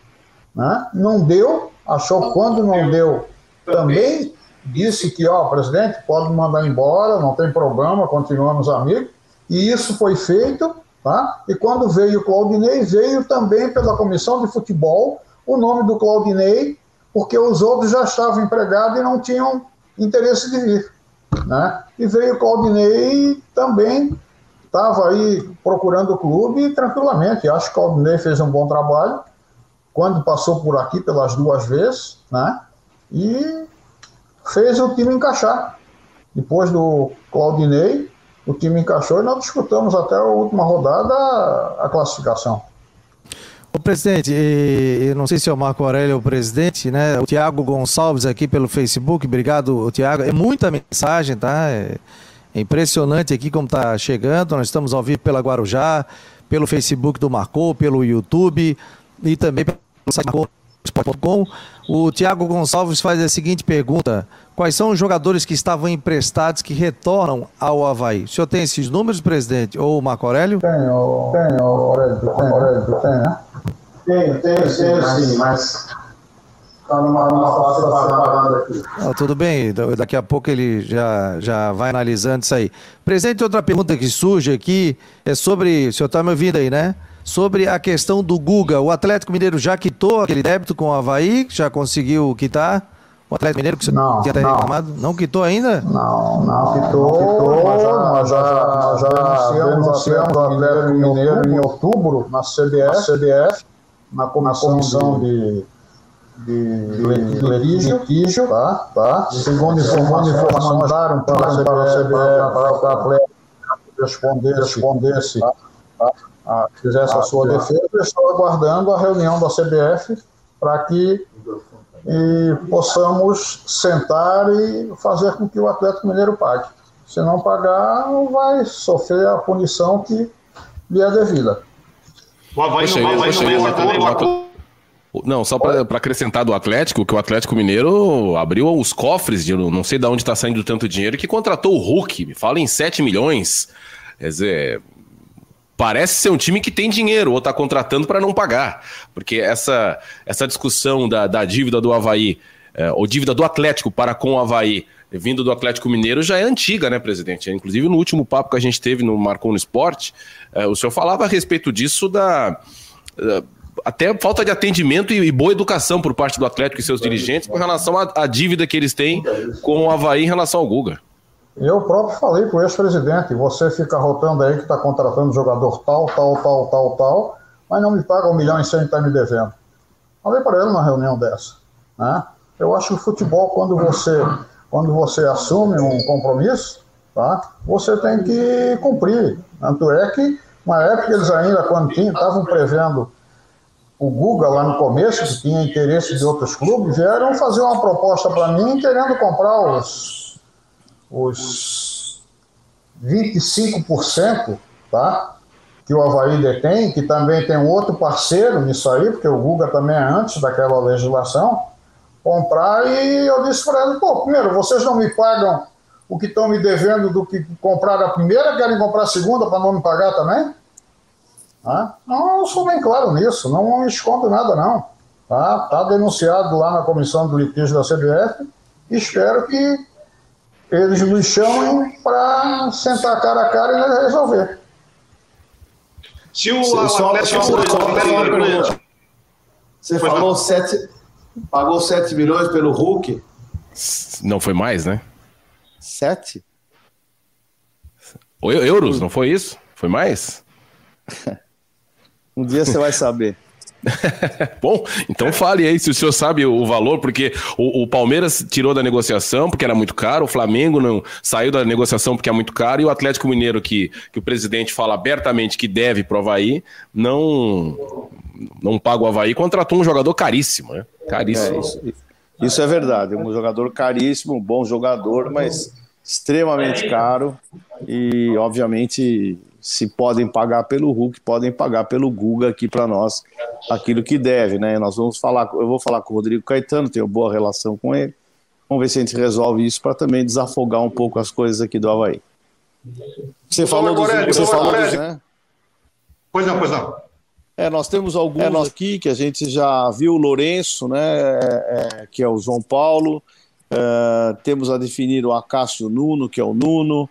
[0.54, 0.86] Né?
[0.94, 3.28] Não deu, achou quando não deu,
[3.66, 4.32] também
[4.66, 9.10] disse que, ó, presidente, pode mandar embora, não tem problema, continuamos amigos.
[9.50, 11.42] E isso foi feito, tá?
[11.48, 16.78] E quando veio o Claudinei, veio também pela comissão de futebol o nome do Claudinei,
[17.18, 19.66] porque os outros já estavam empregados e não tinham
[19.98, 20.92] interesse de vir,
[21.46, 21.82] né?
[21.98, 24.16] E veio o Claudinei também
[24.64, 27.48] estava aí procurando o clube tranquilamente.
[27.48, 29.18] Acho que o Claudinei fez um bom trabalho
[29.92, 32.60] quando passou por aqui pelas duas vezes, né?
[33.10, 33.66] E
[34.54, 35.76] fez o time encaixar.
[36.32, 38.08] Depois do Claudinei,
[38.46, 41.12] o time encaixou e nós disputamos até a última rodada
[41.80, 42.62] a classificação.
[43.72, 47.18] O presidente, eu não sei se é o Marco Aurélio o presidente, né?
[47.20, 50.22] O Tiago Gonçalves aqui pelo Facebook, obrigado, Tiago.
[50.22, 51.68] É muita mensagem, tá?
[51.68, 51.96] É,
[52.54, 54.56] impressionante aqui como está chegando.
[54.56, 56.04] Nós estamos ao vivo pela Guarujá,
[56.48, 58.76] pelo Facebook do Marcou, pelo YouTube
[59.22, 59.78] e também pelo
[60.10, 60.26] site
[60.94, 61.46] marcou.com.
[61.88, 64.26] O Tiago Gonçalves faz a seguinte pergunta:
[64.58, 68.24] Quais são os jogadores que estavam emprestados que retornam ao Havaí?
[68.24, 69.78] O senhor tem esses números, presidente?
[69.78, 70.58] Ou o Marco Aurélio?
[70.58, 73.38] Tenho, tenho, Aurélio, tem, Aurélio, tem, né?
[74.04, 75.86] Tenho, tenho, tenho sim, mas
[76.82, 78.82] está numa, numa fase aqui.
[78.98, 82.72] Ah, tudo bem, daqui a pouco ele já, já vai analisando isso aí.
[83.04, 86.96] Presidente, outra pergunta que surge aqui é sobre, o senhor está me ouvindo aí, né?
[87.22, 88.80] Sobre a questão do Guga.
[88.80, 92.97] O Atlético Mineiro já quitou aquele débito com o Havaí, já conseguiu quitar?
[93.30, 94.52] O Atlético Mineiro que você não, tinha até não.
[94.52, 94.94] reclamado?
[94.96, 95.82] Não quitou ainda?
[95.82, 97.12] Não, não quitou.
[97.12, 102.86] quitou nós já, nós já, nós já denunciamos o Atlético Mineiro em outubro na CBF,
[102.86, 103.64] na, CBF,
[104.12, 105.64] na comissão de,
[106.38, 109.28] de, de, de litígio, tá, tá.
[109.30, 113.38] Segundo informação mandaram para a CBF, para o Atlético
[114.00, 115.52] responder, respondesse, tá,
[115.98, 116.12] tá,
[116.46, 117.88] a, fizesse a sua defesa.
[117.92, 120.16] Eu estou aguardando a reunião da CBF
[120.60, 121.26] para que
[122.06, 126.68] e possamos sentar e fazer com que o Atlético Mineiro pague.
[127.06, 130.30] Se não pagar, vai sofrer a punição que
[130.90, 131.62] lhe é devida.
[132.54, 134.48] O Havaí não, vai não,
[135.24, 139.82] não, só para acrescentar do Atlético, que o Atlético Mineiro abriu os cofres, de, não
[139.84, 143.02] sei de onde está saindo tanto dinheiro, que contratou o Hulk, me fala em 7
[143.02, 143.68] milhões.
[144.18, 144.82] Quer dizer,
[145.78, 148.84] parece ser um time que tem dinheiro ou está contratando para não pagar.
[149.14, 152.38] Porque essa, essa discussão da, da dívida do Havaí,
[152.74, 156.42] é, ou dívida do Atlético para com o Havaí, vindo do Atlético Mineiro, já é
[156.42, 157.48] antiga, né, presidente?
[157.48, 160.12] Inclusive, no último papo que a gente teve no Marcou no Esporte,
[160.52, 162.60] é, o senhor falava a respeito disso da.
[163.16, 163.44] da
[163.84, 167.48] até falta de atendimento e, e, boa educação por parte do Atlético e seus dirigentes
[167.48, 169.22] com relação à, à dívida que eles têm
[169.62, 170.98] com o Havaí em relação ao Guga.
[171.60, 176.06] Eu próprio falei para o ex-presidente, você fica rotando aí que está contratando jogador tal,
[176.06, 177.38] tal, tal, tal, tal,
[177.68, 179.52] mas não me paga um milhão e cem que está me devendo.
[180.22, 181.54] Falei para ele numa reunião dessa.
[181.98, 182.22] Né?
[182.60, 184.24] Eu acho que o futebol, quando você,
[184.70, 187.40] quando você assume um compromisso, tá?
[187.66, 189.40] você tem que cumprir.
[189.60, 193.10] Tanto é que, na época, eles ainda, quando estavam prevendo
[193.98, 198.30] o Guga lá no começo, que tinha interesse de outros clubes, vieram fazer uma proposta
[198.30, 200.27] para mim querendo comprar os,
[201.10, 202.22] os
[203.02, 204.58] 25%,
[204.90, 205.36] tá?
[205.86, 209.96] Que o Havaí detém, que também tem outro parceiro nisso aí, porque o Guga também
[209.96, 211.62] é antes daquela legislação,
[212.22, 215.66] comprar e eu disse para ele, pô, primeiro, vocês não me pagam
[216.08, 219.58] o que estão me devendo do que compraram a primeira, querem comprar a segunda para
[219.58, 220.54] não me pagar também?
[221.62, 221.96] Tá?
[222.06, 224.84] Não, eu sou bem claro nisso, não escondo nada não.
[225.28, 228.48] Tá, tá denunciado lá na comissão do litígio da CBF
[228.90, 229.86] espero que
[230.70, 234.58] eles nos chamem para sentar cara a cara e resolver.
[236.32, 238.78] Se o só, só, só, só
[239.80, 240.88] Você falou sete,
[241.50, 243.22] pagou 7 milhões pelo Hulk?
[244.22, 245.00] Não foi mais, né?
[245.80, 246.44] Sete?
[248.42, 249.58] Euros, não foi isso?
[249.74, 250.44] Foi mais?
[252.36, 253.36] um dia você vai saber.
[254.60, 258.74] Bom, então fale aí se o senhor sabe o valor, porque o, o, Palmeiras tirou
[258.74, 262.52] da negociação porque era muito caro, o Flamengo não saiu da negociação porque é muito
[262.52, 266.62] caro, e o Atlético Mineiro, que, que o presidente fala abertamente que deve pro Havaí,
[266.92, 267.76] não,
[268.62, 270.84] não paga o Havaí, contratou um jogador caríssimo, né?
[271.08, 271.56] Caríssimo.
[271.56, 271.82] É, isso,
[272.42, 275.72] isso é verdade, um jogador caríssimo, um bom jogador, mas
[276.04, 277.38] extremamente caro
[277.86, 279.38] e, obviamente,
[279.68, 283.22] se podem pagar pelo Hulk, podem pagar pelo Guga aqui para nós
[283.68, 284.78] aquilo que deve, né?
[284.78, 288.14] Nós vamos falar, eu vou falar com o Rodrigo Caetano, tenho boa relação com ele.
[288.66, 291.78] Vamos ver se a gente resolve isso para também desafogar um pouco as coisas aqui
[291.78, 292.22] do Havaí.
[293.46, 295.20] Você falou dos, você falou dos, né?
[296.32, 296.94] Pois não, pois não.
[297.54, 298.68] É, nós temos alguns é, nós...
[298.68, 302.62] aqui que a gente já viu, o Lourenço, né, é, é, que é o João
[302.62, 303.22] Paulo,
[303.70, 307.06] é, temos a definir o Acácio Nuno, que é o Nuno,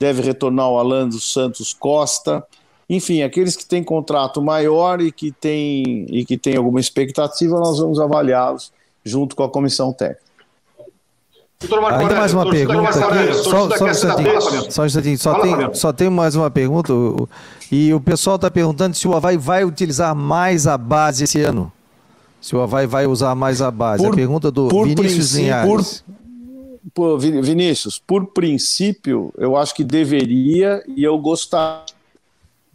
[0.00, 2.42] deve retornar o Alan dos Santos Costa.
[2.88, 7.78] Enfim, aqueles que têm contrato maior e que têm, e que têm alguma expectativa, nós
[7.78, 8.72] vamos avaliá-los
[9.04, 10.30] junto com a comissão técnica.
[11.62, 13.34] Ainda mais uma pergunta aqui.
[13.34, 15.18] Só, só, um instantinho, só um instantinho.
[15.18, 16.92] Só tem, só tem mais uma pergunta.
[17.70, 21.70] E o pessoal está perguntando se o Havaí vai utilizar mais a base esse ano.
[22.40, 24.02] Se o Havaí vai usar mais a base.
[24.02, 26.02] Por, a pergunta do Vinícius Linhares.
[26.02, 26.14] Por,
[26.94, 32.00] Pô, Vinícius, por princípio, eu acho que deveria e eu gostaria.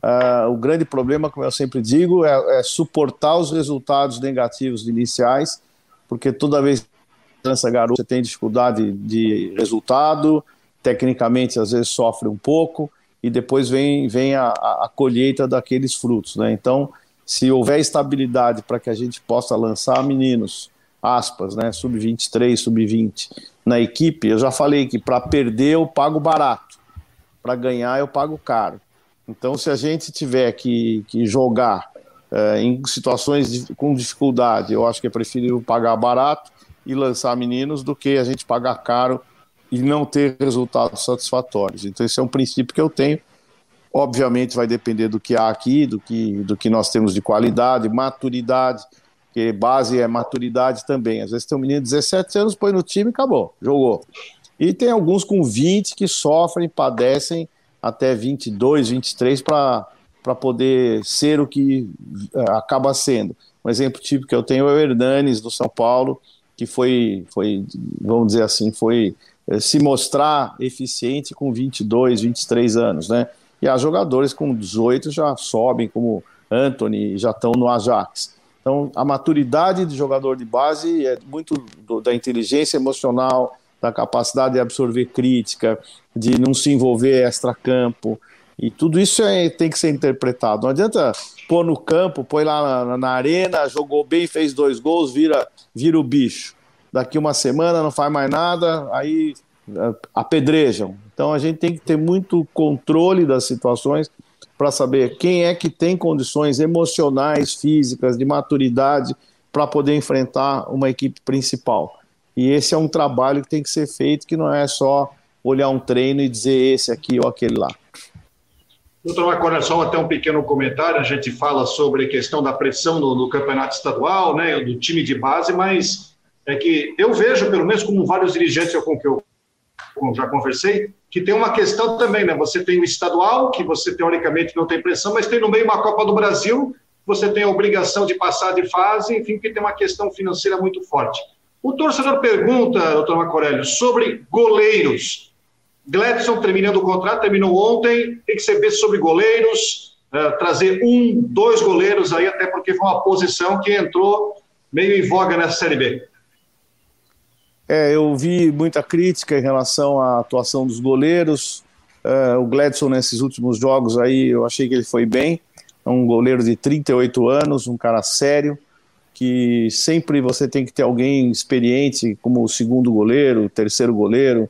[0.03, 5.60] Uh, o grande problema, como eu sempre digo, é, é, suportar os resultados negativos iniciais,
[6.08, 10.45] porque toda vez que essa garota tem dificuldade de resultado,
[10.84, 12.91] tecnicamente às vezes sofre um pouco,
[13.24, 16.36] e depois vem, vem a, a, a colheita daqueles frutos.
[16.36, 16.51] Né?
[16.51, 16.93] Então,
[17.26, 20.70] se houver estabilidade para que a gente possa lançar meninos
[21.01, 23.30] aspas, né, sub-23, sub-20
[23.66, 26.78] na equipe, eu já falei que para perder eu pago barato,
[27.41, 28.80] para ganhar eu pago caro.
[29.28, 31.89] Então, se a gente tiver que, que jogar
[32.32, 36.51] é, em situações de, com dificuldade, eu acho que é preferível pagar barato
[36.86, 39.20] e lançar meninos do que a gente pagar caro
[39.72, 41.86] e não ter resultados satisfatórios.
[41.86, 43.20] Então, esse é um princípio que eu tenho.
[43.91, 47.89] Obviamente, vai depender do que há aqui, do que, do que nós temos de qualidade,
[47.89, 48.86] maturidade
[49.36, 51.21] porque base é maturidade também.
[51.21, 54.01] Às vezes tem um menino de 17 anos, põe no time e acabou, jogou.
[54.57, 57.49] E tem alguns com 20 que sofrem, padecem
[57.81, 59.86] até 22, 23 para
[60.39, 61.89] poder ser o que
[62.33, 63.36] é, acaba sendo.
[63.63, 66.21] Um exemplo típico que eu tenho é o Hernanes, do São Paulo,
[66.55, 67.65] que foi, foi
[67.99, 69.17] vamos dizer assim, foi
[69.49, 73.27] é, se mostrar eficiente com 22, 23 anos, né?
[73.61, 78.33] E há jogadores com 18 já sobem, como Anthony, já estão no Ajax.
[78.68, 81.53] Então, a maturidade de jogador de base é muito
[81.86, 85.78] do, da inteligência emocional, da capacidade de absorver crítica,
[86.16, 88.20] de não se envolver extra-campo.
[88.57, 90.63] E tudo isso é, tem que ser interpretado.
[90.63, 91.11] Não adianta
[91.47, 95.99] pôr no campo, põe lá na, na, arena, jogou bem, fez dois gols, vira, vira
[95.99, 96.55] o bicho.
[96.91, 99.36] Daqui uma semana não faz mais nada, aí
[99.70, 100.95] é, apedrejam.
[101.13, 104.09] Então a gente tem que ter muito controle das situações
[104.58, 109.16] para saber quem é que tem condições emocionais, físicas, de maturidade
[109.51, 111.99] para poder enfrentar uma equipe principal.
[112.36, 115.70] E esse é um trabalho que tem que ser feito, que não é só olhar
[115.70, 117.70] um treino e dizer esse aqui ou aquele lá.
[119.03, 122.99] Doutor Macoré, só até um pequeno comentário, a gente fala sobre a questão da pressão
[122.99, 127.66] no, no, campeonato estadual, né, do time de base, mas é que eu vejo, pelo
[127.66, 129.24] menos como vários dirigentes com que eu
[130.16, 132.36] já conversei, que tem uma questão também, né?
[132.36, 135.82] Você tem o estadual, que você teoricamente não tem pressão, mas tem no meio uma
[135.82, 139.72] Copa do Brasil, você tem a obrigação de passar de fase, enfim, que tem uma
[139.72, 141.22] questão financeira muito forte.
[141.63, 145.34] O torcedor pergunta, doutor Macorélio, sobre goleiros.
[145.88, 149.95] Gladson terminando o contrato, terminou ontem, tem que ser sobre goleiros.
[150.13, 154.36] é, trazer um, dois goleiros aí, até porque foi uma posição que entrou
[154.70, 156.09] meio em voga nessa Série B.
[157.68, 161.63] É, eu vi muita crítica em relação à atuação dos goleiros.
[162.03, 165.41] Uh, o Gladson, nesses últimos jogos aí, eu achei que ele foi bem.
[165.84, 168.57] É um goleiro de 38 anos, um cara sério,
[169.13, 174.47] que sempre você tem que ter alguém experiente como o segundo goleiro, o terceiro goleiro,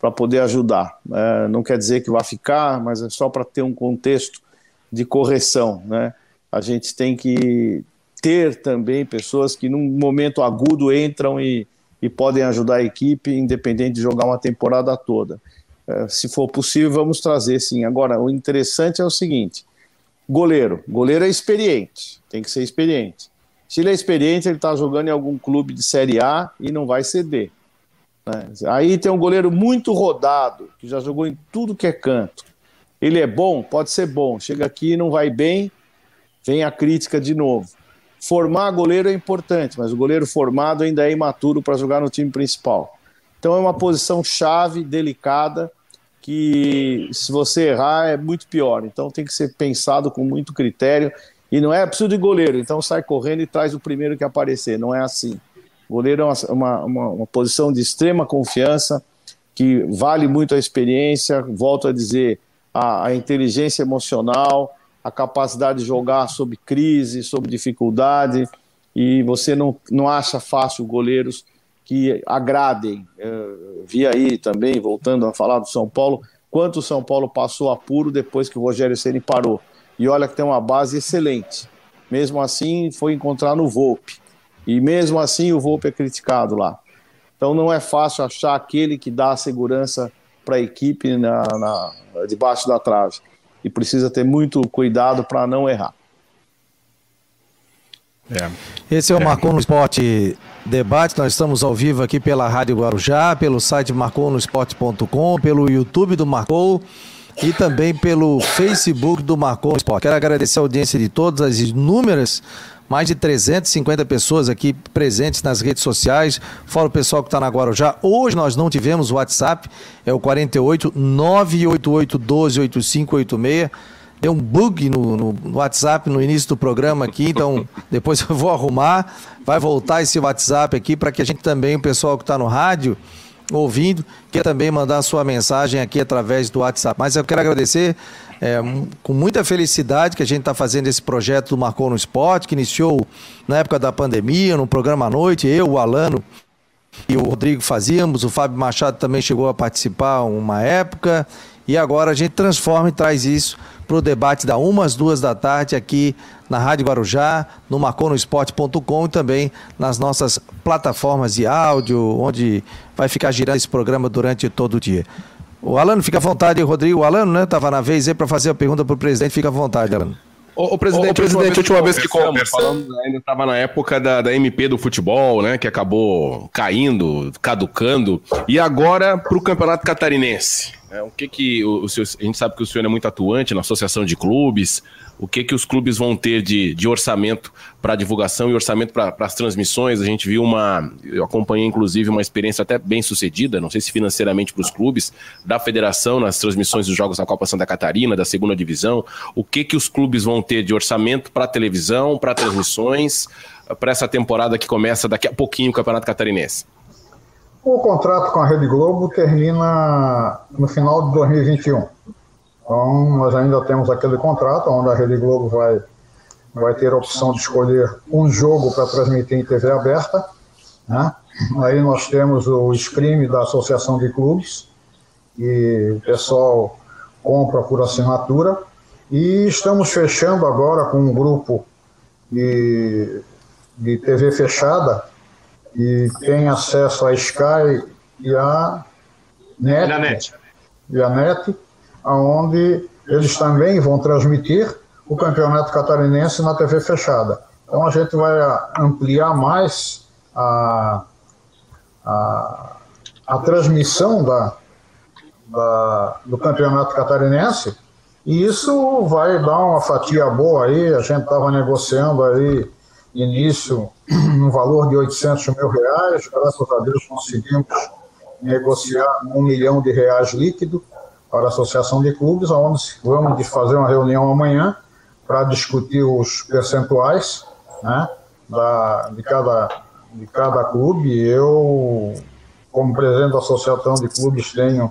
[0.00, 0.98] para poder ajudar.
[1.12, 4.40] É, não quer dizer que vai ficar, mas é só para ter um contexto
[4.92, 5.82] de correção.
[5.86, 6.12] Né?
[6.50, 7.84] A gente tem que
[8.20, 11.66] ter também pessoas que, num momento agudo, entram e,
[12.06, 15.40] e podem ajudar a equipe, independente de jogar uma temporada toda.
[15.86, 17.84] É, se for possível, vamos trazer sim.
[17.84, 19.64] Agora, o interessante é o seguinte:
[20.28, 20.84] goleiro.
[20.88, 23.28] Goleiro é experiente, tem que ser experiente.
[23.68, 26.86] Se ele é experiente, ele está jogando em algum clube de Série A e não
[26.86, 27.50] vai ceder.
[28.24, 28.52] Né?
[28.68, 32.44] Aí tem um goleiro muito rodado, que já jogou em tudo que é canto.
[33.00, 33.64] Ele é bom?
[33.64, 34.38] Pode ser bom.
[34.38, 35.72] Chega aqui e não vai bem,
[36.46, 37.68] vem a crítica de novo.
[38.20, 42.30] Formar goleiro é importante, mas o goleiro formado ainda é imaturo para jogar no time
[42.30, 42.98] principal.
[43.38, 45.70] Então é uma posição chave, delicada,
[46.20, 48.84] que se você errar é muito pior.
[48.84, 51.12] Então tem que ser pensado com muito critério.
[51.52, 54.78] E não é preciso de goleiro, então sai correndo e traz o primeiro que aparecer.
[54.78, 55.38] Não é assim.
[55.88, 59.02] Goleiro é uma, uma, uma posição de extrema confiança,
[59.54, 62.40] que vale muito a experiência, volto a dizer,
[62.74, 64.76] a, a inteligência emocional,
[65.06, 68.44] a capacidade de jogar sob crise, sob dificuldade,
[68.94, 71.44] e você não, não acha fácil goleiros
[71.84, 73.06] que agradem.
[73.16, 77.70] Eu vi aí também, voltando a falar do São Paulo, quanto o São Paulo passou
[77.70, 79.60] apuro depois que o Rogério Ceni parou.
[79.96, 81.68] E olha que tem uma base excelente.
[82.10, 84.18] Mesmo assim, foi encontrar no Volpe.
[84.66, 86.80] E mesmo assim o Volpe é criticado lá.
[87.36, 90.10] Então não é fácil achar aquele que dá a segurança
[90.44, 91.92] para a equipe na, na,
[92.26, 93.18] debaixo da trave.
[93.66, 95.92] E precisa ter muito cuidado para não errar.
[98.30, 98.48] É.
[98.88, 101.18] Esse é o Marcou no Esporte Debate.
[101.18, 106.80] Nós estamos ao vivo aqui pela Rádio Guarujá, pelo site marconosport.com, pelo YouTube do Marcou
[107.42, 110.02] e também pelo Facebook do Marcou Esporte.
[110.02, 112.40] Quero agradecer a audiência de todas as inúmeras
[112.88, 117.48] mais de 350 pessoas aqui presentes nas redes sociais, fora o pessoal que está na
[117.48, 117.96] Guarujá.
[118.02, 119.68] Hoje nós não tivemos WhatsApp,
[120.04, 123.70] é o 48 988 12 8586.
[124.18, 128.50] Deu um bug no, no, WhatsApp no início do programa aqui, então depois eu vou
[128.50, 129.14] arrumar.
[129.44, 132.46] Vai voltar esse WhatsApp aqui para que a gente também, o pessoal que está no
[132.46, 132.96] rádio,
[133.52, 136.98] ouvindo, quer também mandar sua mensagem aqui através do WhatsApp.
[136.98, 137.94] Mas eu quero agradecer
[138.40, 138.58] é,
[139.02, 142.54] com muita felicidade que a gente está fazendo esse projeto do Marcou no Esporte, que
[142.54, 143.06] iniciou
[143.46, 146.22] na época da pandemia, no programa à noite, eu, o Alano
[147.08, 151.26] e o Rodrigo fazíamos, o Fábio Machado também chegou a participar uma época,
[151.68, 155.20] e agora a gente transforma e traz isso para o debate da uma às duas
[155.20, 156.14] da tarde aqui
[156.48, 162.62] na Rádio Guarujá, no marconosport.com e também nas nossas plataformas de áudio, onde
[162.96, 165.04] vai ficar girando esse programa durante todo o dia.
[165.66, 167.00] O Alano, fica à vontade, Rodrigo.
[167.00, 167.42] O Alano, né?
[167.42, 169.32] Estava na vez aí para fazer a pergunta para o presidente.
[169.32, 170.16] Fica à vontade, Alano.
[170.54, 174.32] O, o presidente, o, presidente, última vez que conversamos, ainda estava na época da, da
[174.32, 175.58] MP do futebol, né?
[175.58, 178.22] Que acabou caindo, caducando.
[178.46, 180.72] E agora para o Campeonato Catarinense.
[180.88, 183.08] É, o que que o, o senhor, a gente sabe que o senhor é muito
[183.08, 184.84] atuante na associação de clubes.
[185.18, 189.14] O que que os clubes vão ter de, de orçamento para divulgação e orçamento para
[189.18, 190.00] as transmissões?
[190.00, 193.90] A gente viu uma, eu acompanhei inclusive uma experiência até bem sucedida, não sei se
[193.90, 195.12] financeiramente para os clubes
[195.44, 199.04] da federação nas transmissões dos jogos da Copa Santa Catarina, da segunda divisão.
[199.34, 203.26] O que que os clubes vão ter de orçamento para televisão, para transmissões,
[203.80, 206.66] para essa temporada que começa daqui a pouquinho o Campeonato Catarinense?
[207.64, 211.88] O contrato com a Rede Globo termina no final de 2021.
[212.66, 215.80] Então, nós ainda temos aquele contrato onde a Rede Globo vai,
[216.52, 220.28] vai ter a opção de escolher um jogo para transmitir em TV aberta.
[220.88, 221.14] Né?
[221.62, 224.68] Aí nós temos o Scream da Associação de Clubes,
[225.38, 226.76] e o pessoal
[227.22, 228.58] compra por assinatura.
[229.12, 231.64] E estamos fechando agora com um grupo
[232.32, 233.22] de,
[233.78, 235.04] de TV fechada,
[235.72, 237.84] e tem acesso a Sky
[238.18, 238.84] e a
[239.56, 240.34] NET, e a NET,
[240.90, 241.56] e a NET
[242.14, 244.74] onde eles também vão transmitir
[245.08, 247.40] o Campeonato Catarinense na TV fechada.
[247.64, 248.32] Então a gente vai
[248.78, 251.04] ampliar mais a,
[252.04, 252.76] a,
[253.26, 254.56] a transmissão da,
[255.46, 257.76] da, do Campeonato Catarinense
[258.24, 260.94] e isso vai dar uma fatia boa aí.
[260.94, 262.70] A gente estava negociando aí
[263.14, 263.88] início
[264.36, 266.28] no valor de 800 mil reais.
[266.28, 267.66] Graças a Deus conseguimos
[268.42, 270.82] negociar um milhão de reais líquido
[271.36, 274.74] para a Associação de Clubes, onde vamos fazer uma reunião amanhã
[275.26, 277.44] para discutir os percentuais
[277.82, 278.08] né,
[278.48, 279.68] da, de, cada,
[280.14, 281.14] de cada clube.
[281.28, 282.14] Eu,
[282.72, 284.90] como presidente da Associação de Clubes, tenho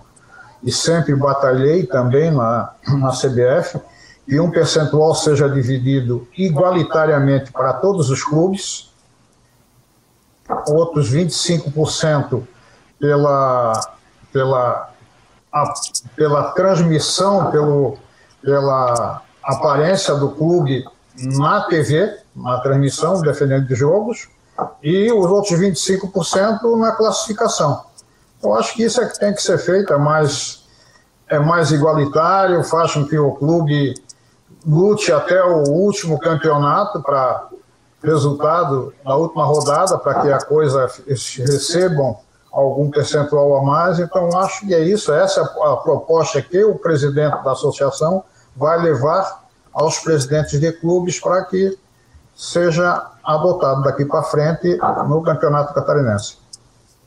[0.61, 3.79] e sempre batalhei também na, na CBF
[4.27, 8.91] que um percentual seja dividido igualitariamente para todos os clubes,
[10.67, 12.43] outros 25%
[12.99, 13.79] pela,
[14.31, 14.94] pela,
[15.55, 15.73] a,
[16.17, 17.97] pela transmissão, pelo,
[18.41, 20.83] pela aparência do clube
[21.17, 24.27] na TV, na transmissão, defendendo de jogos,
[24.83, 27.85] e os outros 25% na classificação.
[28.43, 30.65] Eu acho que isso é que tem que ser feito, é mais,
[31.29, 33.93] é mais igualitário, faz com que o clube
[34.67, 37.47] lute até o último campeonato para
[38.03, 42.17] resultado na última rodada, para que a coisa recebam
[42.55, 43.99] algum percentual a mais.
[43.99, 45.13] Então, acho que é isso.
[45.13, 48.23] Essa é a proposta que o presidente da associação
[48.55, 49.43] vai levar
[49.73, 51.77] aos presidentes de clubes para que
[52.33, 54.77] seja adotado daqui para frente
[55.07, 56.37] no campeonato catarinense.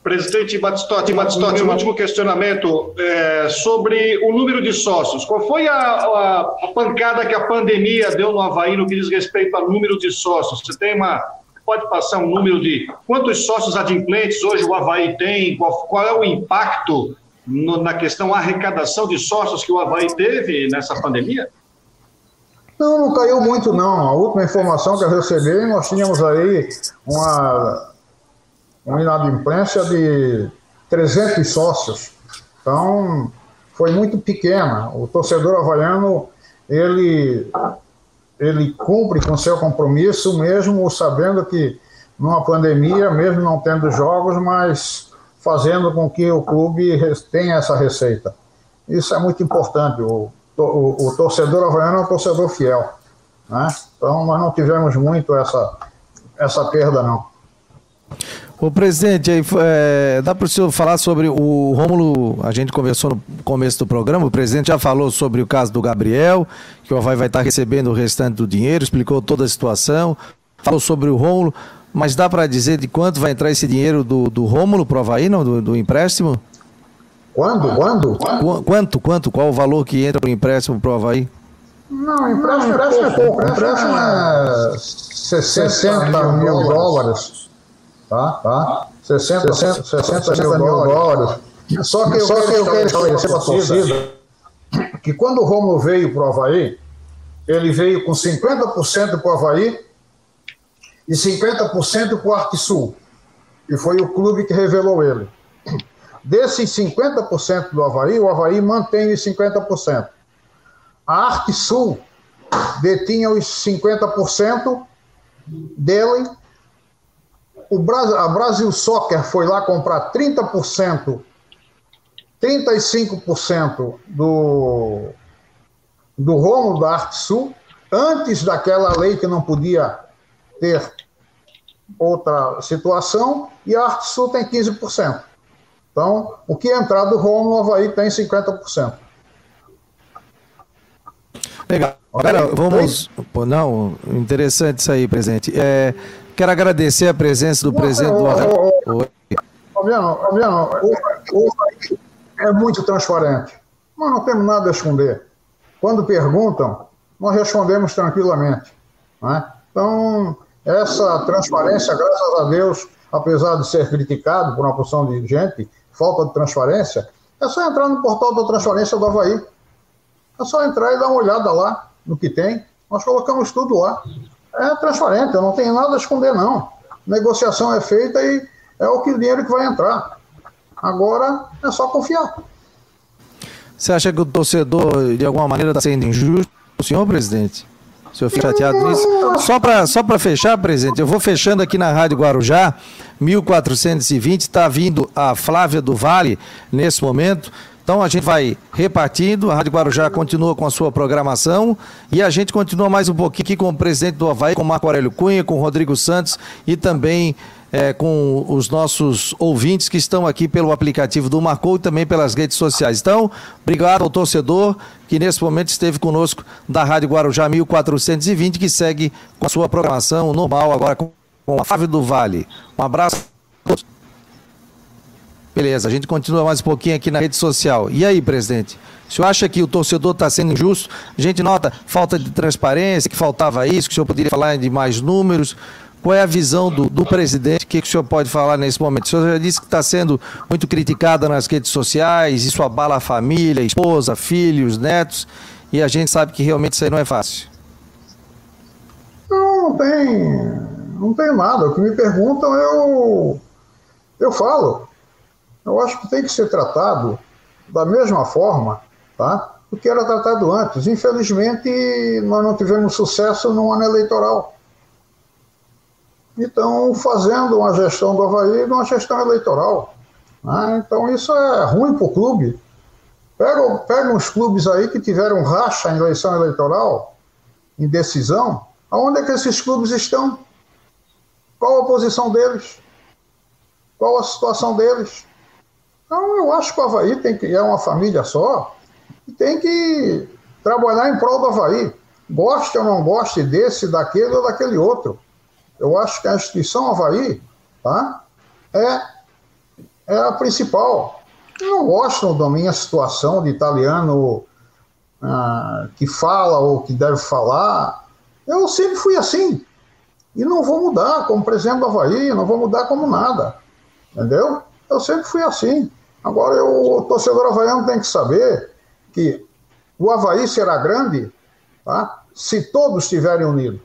[0.03, 5.25] Presidente Batistotti, Batistotti, um último questionamento é, sobre o número de sócios.
[5.25, 9.09] Qual foi a, a, a, pancada que a pandemia deu no Havaí no que diz
[9.09, 10.61] respeito ao número de sócios?
[10.65, 11.21] Você tem uma.
[11.69, 15.55] Pode passar um número de quantos sócios adimplentes hoje o Havaí tem?
[15.55, 17.15] Qual, qual é o impacto
[17.45, 21.47] no, na questão arrecadação de sócios que o Havaí teve nessa pandemia?
[22.79, 23.99] Não, não caiu muito, não.
[23.99, 26.69] A última informação que eu recebi, nós tínhamos aí
[27.05, 27.93] uma
[28.83, 30.49] uma inadimplência de
[30.89, 32.13] 300 sócios.
[32.61, 33.31] Então,
[33.73, 34.89] foi muito pequena.
[34.95, 36.29] O torcedor havaiano,
[36.67, 37.47] ele,
[38.39, 41.79] ele cumpre com seu compromisso, mesmo sabendo que
[42.17, 46.99] numa pandemia, mesmo não tendo jogos, mas fazendo com que o clube
[47.31, 48.33] tenha essa receita.
[48.87, 50.01] Isso é muito importante.
[50.01, 52.93] O, o, o torcedor havaiano é um torcedor fiel.
[53.47, 53.67] Né?
[53.97, 55.77] Então, nós não tivemos muito essa,
[56.37, 57.25] essa perda, não.
[58.61, 63.43] O presidente, é, dá para o senhor falar sobre o Rômulo, a gente conversou no
[63.43, 66.45] começo do programa, o presidente já falou sobre o caso do Gabriel,
[66.83, 70.17] que o Havaí vai estar recebendo o restante do dinheiro, explicou toda a situação,
[70.57, 71.53] falou sobre o Rômulo,
[71.93, 74.99] mas dá para dizer de quanto vai entrar esse dinheiro do, do Rômulo para o
[74.99, 76.37] Havaí, não, do, do empréstimo?
[77.33, 77.73] Quando?
[77.73, 78.17] Quando?
[78.17, 79.31] Qu quanto, quanto?
[79.31, 81.29] Qual o valor que entra para o empréstimo para o Havaí?
[81.89, 87.48] Não, empréstimo, empréstimo é pouco, empréstimo é 60 mil dólares
[88.09, 88.31] tá?
[88.43, 88.87] tá?
[89.03, 91.41] 60, 60, 60, 60 mil dólares.
[91.83, 94.19] Só que eu Só quero, que eu quero esclarecer para a torcida
[95.01, 96.79] que quando o Romulo veio para o Havaí,
[97.47, 99.79] ele veio com 50% para o Havaí
[101.07, 102.95] e 50% para o Arte Sul,
[103.67, 105.27] que foi o clube que revelou ele.
[106.23, 110.09] Desses 50% do Havaí, o Havaí mantém os 50%.
[111.07, 111.99] A Arte Sul
[112.81, 114.85] detinha os 50%
[115.47, 116.29] dele
[117.69, 121.21] o Brasil, a Brasil Soccer foi lá comprar 30%,
[122.41, 125.09] 35% do,
[126.17, 127.53] do Romo da Arte Sul,
[127.91, 129.99] antes daquela lei que não podia
[130.59, 130.81] ter
[131.97, 135.23] outra situação, e a Arte Sul tem 15%.
[135.91, 138.93] Então, o que entrar do Romo, no Havaí tem 50%.
[141.69, 141.99] Legal.
[142.11, 143.09] Agora, vamos.
[143.47, 145.53] Não, interessante isso aí, presidente.
[145.55, 145.93] É,
[146.39, 148.23] Quero agradecer a presença do presidente do
[149.73, 150.69] Fabiano, Fabiano,
[152.39, 153.59] é muito transparente.
[153.97, 155.23] Nós não temos nada a esconder.
[155.81, 156.87] Quando perguntam,
[157.19, 158.73] nós respondemos tranquilamente.
[159.21, 159.51] Né?
[159.69, 165.69] Então, essa transparência, graças a Deus, apesar de ser criticado por uma porção de gente,
[165.91, 167.09] falta de transparência,
[167.41, 169.45] é só entrar no portal da transparência do Havaí.
[170.39, 172.63] É só entrar e dar uma olhada lá no que tem.
[172.89, 174.01] Nós colocamos tudo lá
[174.55, 176.69] é transparente, eu não tenho nada a esconder, não.
[177.05, 178.47] Negociação é feita e
[178.79, 180.17] é o que o dinheiro que vai entrar.
[180.77, 182.35] Agora é só confiar.
[183.77, 187.65] Você acha que o torcedor, de alguma maneira, está sendo injusto, senhor presidente?
[188.11, 189.07] O senhor fica chateado nisso?
[189.39, 192.73] Só para só fechar, presidente, eu vou fechando aqui na Rádio Guarujá,
[193.19, 196.39] 1420, está vindo a Flávia do Vale
[196.71, 197.51] nesse momento.
[197.89, 201.75] Então a gente vai repartindo, a Rádio Guarujá continua com a sua programação
[202.11, 204.85] e a gente continua mais um pouquinho aqui com o presidente do Havaí, com Marco
[204.85, 206.37] Aurélio Cunha, com Rodrigo Santos
[206.67, 207.35] e também
[207.71, 212.35] é, com os nossos ouvintes que estão aqui pelo aplicativo do Marcou e também pelas
[212.35, 213.01] redes sociais.
[213.01, 213.31] Então,
[213.63, 214.77] obrigado ao torcedor
[215.07, 220.31] que nesse momento esteve conosco da Rádio Guarujá 1420, que segue com a sua programação
[220.31, 221.11] normal agora com
[221.59, 222.47] a Flávio do Vale.
[222.77, 223.15] Um abraço
[223.65, 223.98] a todos.
[225.55, 227.89] Beleza, a gente continua mais um pouquinho aqui na rede social.
[227.89, 228.79] E aí, presidente?
[229.09, 230.89] O senhor acha que o torcedor está sendo injusto?
[231.17, 234.69] A gente nota falta de transparência, que faltava isso, que o senhor poderia falar de
[234.69, 235.57] mais números.
[236.03, 237.65] Qual é a visão do, do presidente?
[237.65, 239.05] O que, que, o senhor pode falar nesse momento?
[239.05, 242.99] O senhor já disse que está sendo muito criticada nas redes sociais, isso abala a
[242.99, 245.27] família, esposa, filhos, netos,
[245.73, 247.49] e a gente sabe que realmente isso aí não é fácil.
[249.29, 250.29] Não, não tem,
[250.99, 251.67] não tem nada.
[251.67, 253.41] O que me perguntam, eu,
[254.19, 254.88] eu falo.
[255.69, 257.17] Eu acho que tem que ser tratado
[257.67, 258.81] da mesma forma
[259.17, 259.55] tá?
[259.71, 260.87] do que era tratado antes.
[260.87, 264.55] Infelizmente, nós não tivemos sucesso no ano eleitoral.
[266.37, 269.93] Então, fazendo uma gestão do Havaí uma gestão eleitoral.
[270.43, 270.83] Né?
[270.83, 272.59] Então, isso é ruim para o clube.
[273.37, 277.15] Pega, pega uns clubes aí que tiveram racha em eleição eleitoral,
[277.77, 280.39] em decisão, aonde é que esses clubes estão?
[281.59, 282.81] Qual a posição deles?
[283.97, 285.25] Qual a situação deles?
[286.09, 288.75] Então, eu acho que o Havaí tem que, é uma família só,
[289.27, 290.27] e tem que
[290.63, 291.93] trabalhar em prol do Havaí.
[292.27, 295.19] Goste ou não goste desse, daquele ou daquele outro.
[295.79, 297.39] Eu acho que a instituição Havaí
[297.83, 298.23] tá,
[298.73, 299.01] é,
[300.07, 301.21] é a principal.
[301.61, 304.43] Não gostam da minha situação de italiano
[305.21, 308.07] ah, que fala ou que deve falar.
[308.47, 309.63] Eu sempre fui assim.
[310.35, 313.57] E não vou mudar como presidente do Havaí, não vou mudar como nada.
[314.11, 314.63] Entendeu?
[314.89, 315.91] Eu sempre fui assim.
[316.23, 318.71] Agora, o torcedor havaiano tem que saber
[319.13, 319.45] que
[319.97, 321.31] o Havaí será grande
[321.83, 322.23] tá?
[322.33, 323.81] se todos estiverem unidos.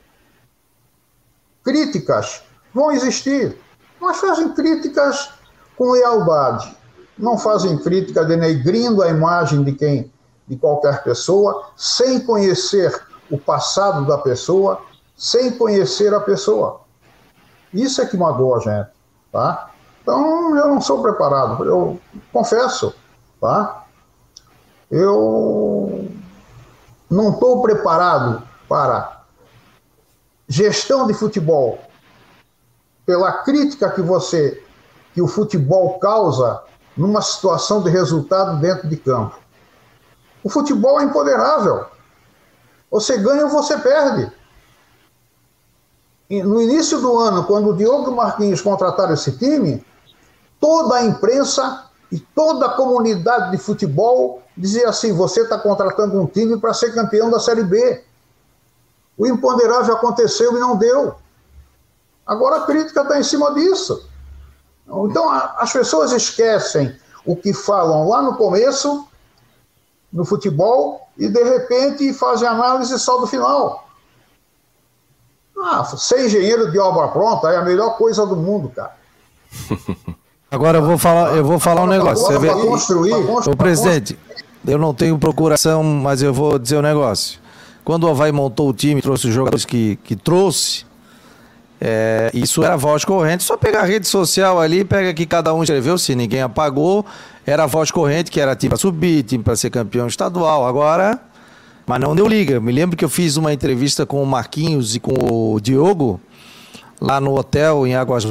[1.63, 3.57] Críticas vão existir,
[3.99, 5.31] mas fazem críticas
[5.77, 6.75] com lealdade.
[7.17, 10.11] Não fazem crítica denegrindo a imagem de quem,
[10.47, 12.93] de qualquer pessoa, sem conhecer
[13.31, 14.81] o passado da pessoa,
[15.15, 16.81] sem conhecer a pessoa.
[17.73, 18.89] Isso é que magoa a gente,
[19.31, 19.71] tá?
[20.05, 21.99] Então, eu não sou preparado, eu
[22.31, 22.93] confesso,
[23.41, 23.85] tá?
[24.91, 26.07] Eu
[27.09, 29.23] não estou preparado para
[30.47, 31.79] gestão de futebol
[33.03, 34.63] pela crítica que você
[35.11, 36.61] que o futebol causa
[36.95, 39.39] numa situação de resultado dentro de campo.
[40.43, 41.87] O futebol é empoderável.
[42.91, 44.31] Você ganha ou você perde.
[46.29, 49.83] E no início do ano, quando o Diogo Marquinhos contrataram esse time,
[50.65, 56.25] toda a imprensa e toda a comunidade de futebol dizia assim: você está contratando um
[56.25, 58.03] time para ser campeão da Série B.
[59.15, 61.15] O imponderável aconteceu e não deu.
[62.25, 64.09] Agora a crítica está em cima disso.
[64.87, 69.07] Então as pessoas esquecem o que falam lá no começo,
[70.11, 73.87] no futebol, e de repente fazem análise só do final.
[75.61, 78.97] Ah, ser engenheiro de obra pronta é a melhor coisa do mundo, cara.
[80.55, 82.25] Agora eu vou falar, eu vou falar um negócio.
[82.25, 84.17] Você vê, o presidente,
[84.65, 87.39] eu não tenho procuração, mas eu vou dizer um negócio.
[87.83, 90.85] Quando o Havaí montou o time, trouxe os jogadores que, que trouxe,
[91.79, 93.43] é, isso era voz corrente.
[93.43, 97.05] Só pegar a rede social ali, pega que cada um escreveu, se ninguém apagou,
[97.45, 100.65] era voz corrente, que era time para subir, time para ser campeão estadual.
[100.65, 101.19] Agora,
[101.85, 102.61] mas não deu liga.
[102.61, 106.17] Me lembro que eu fiz uma entrevista com o Marquinhos e com o Diogo,
[107.01, 108.25] lá no hotel em Águas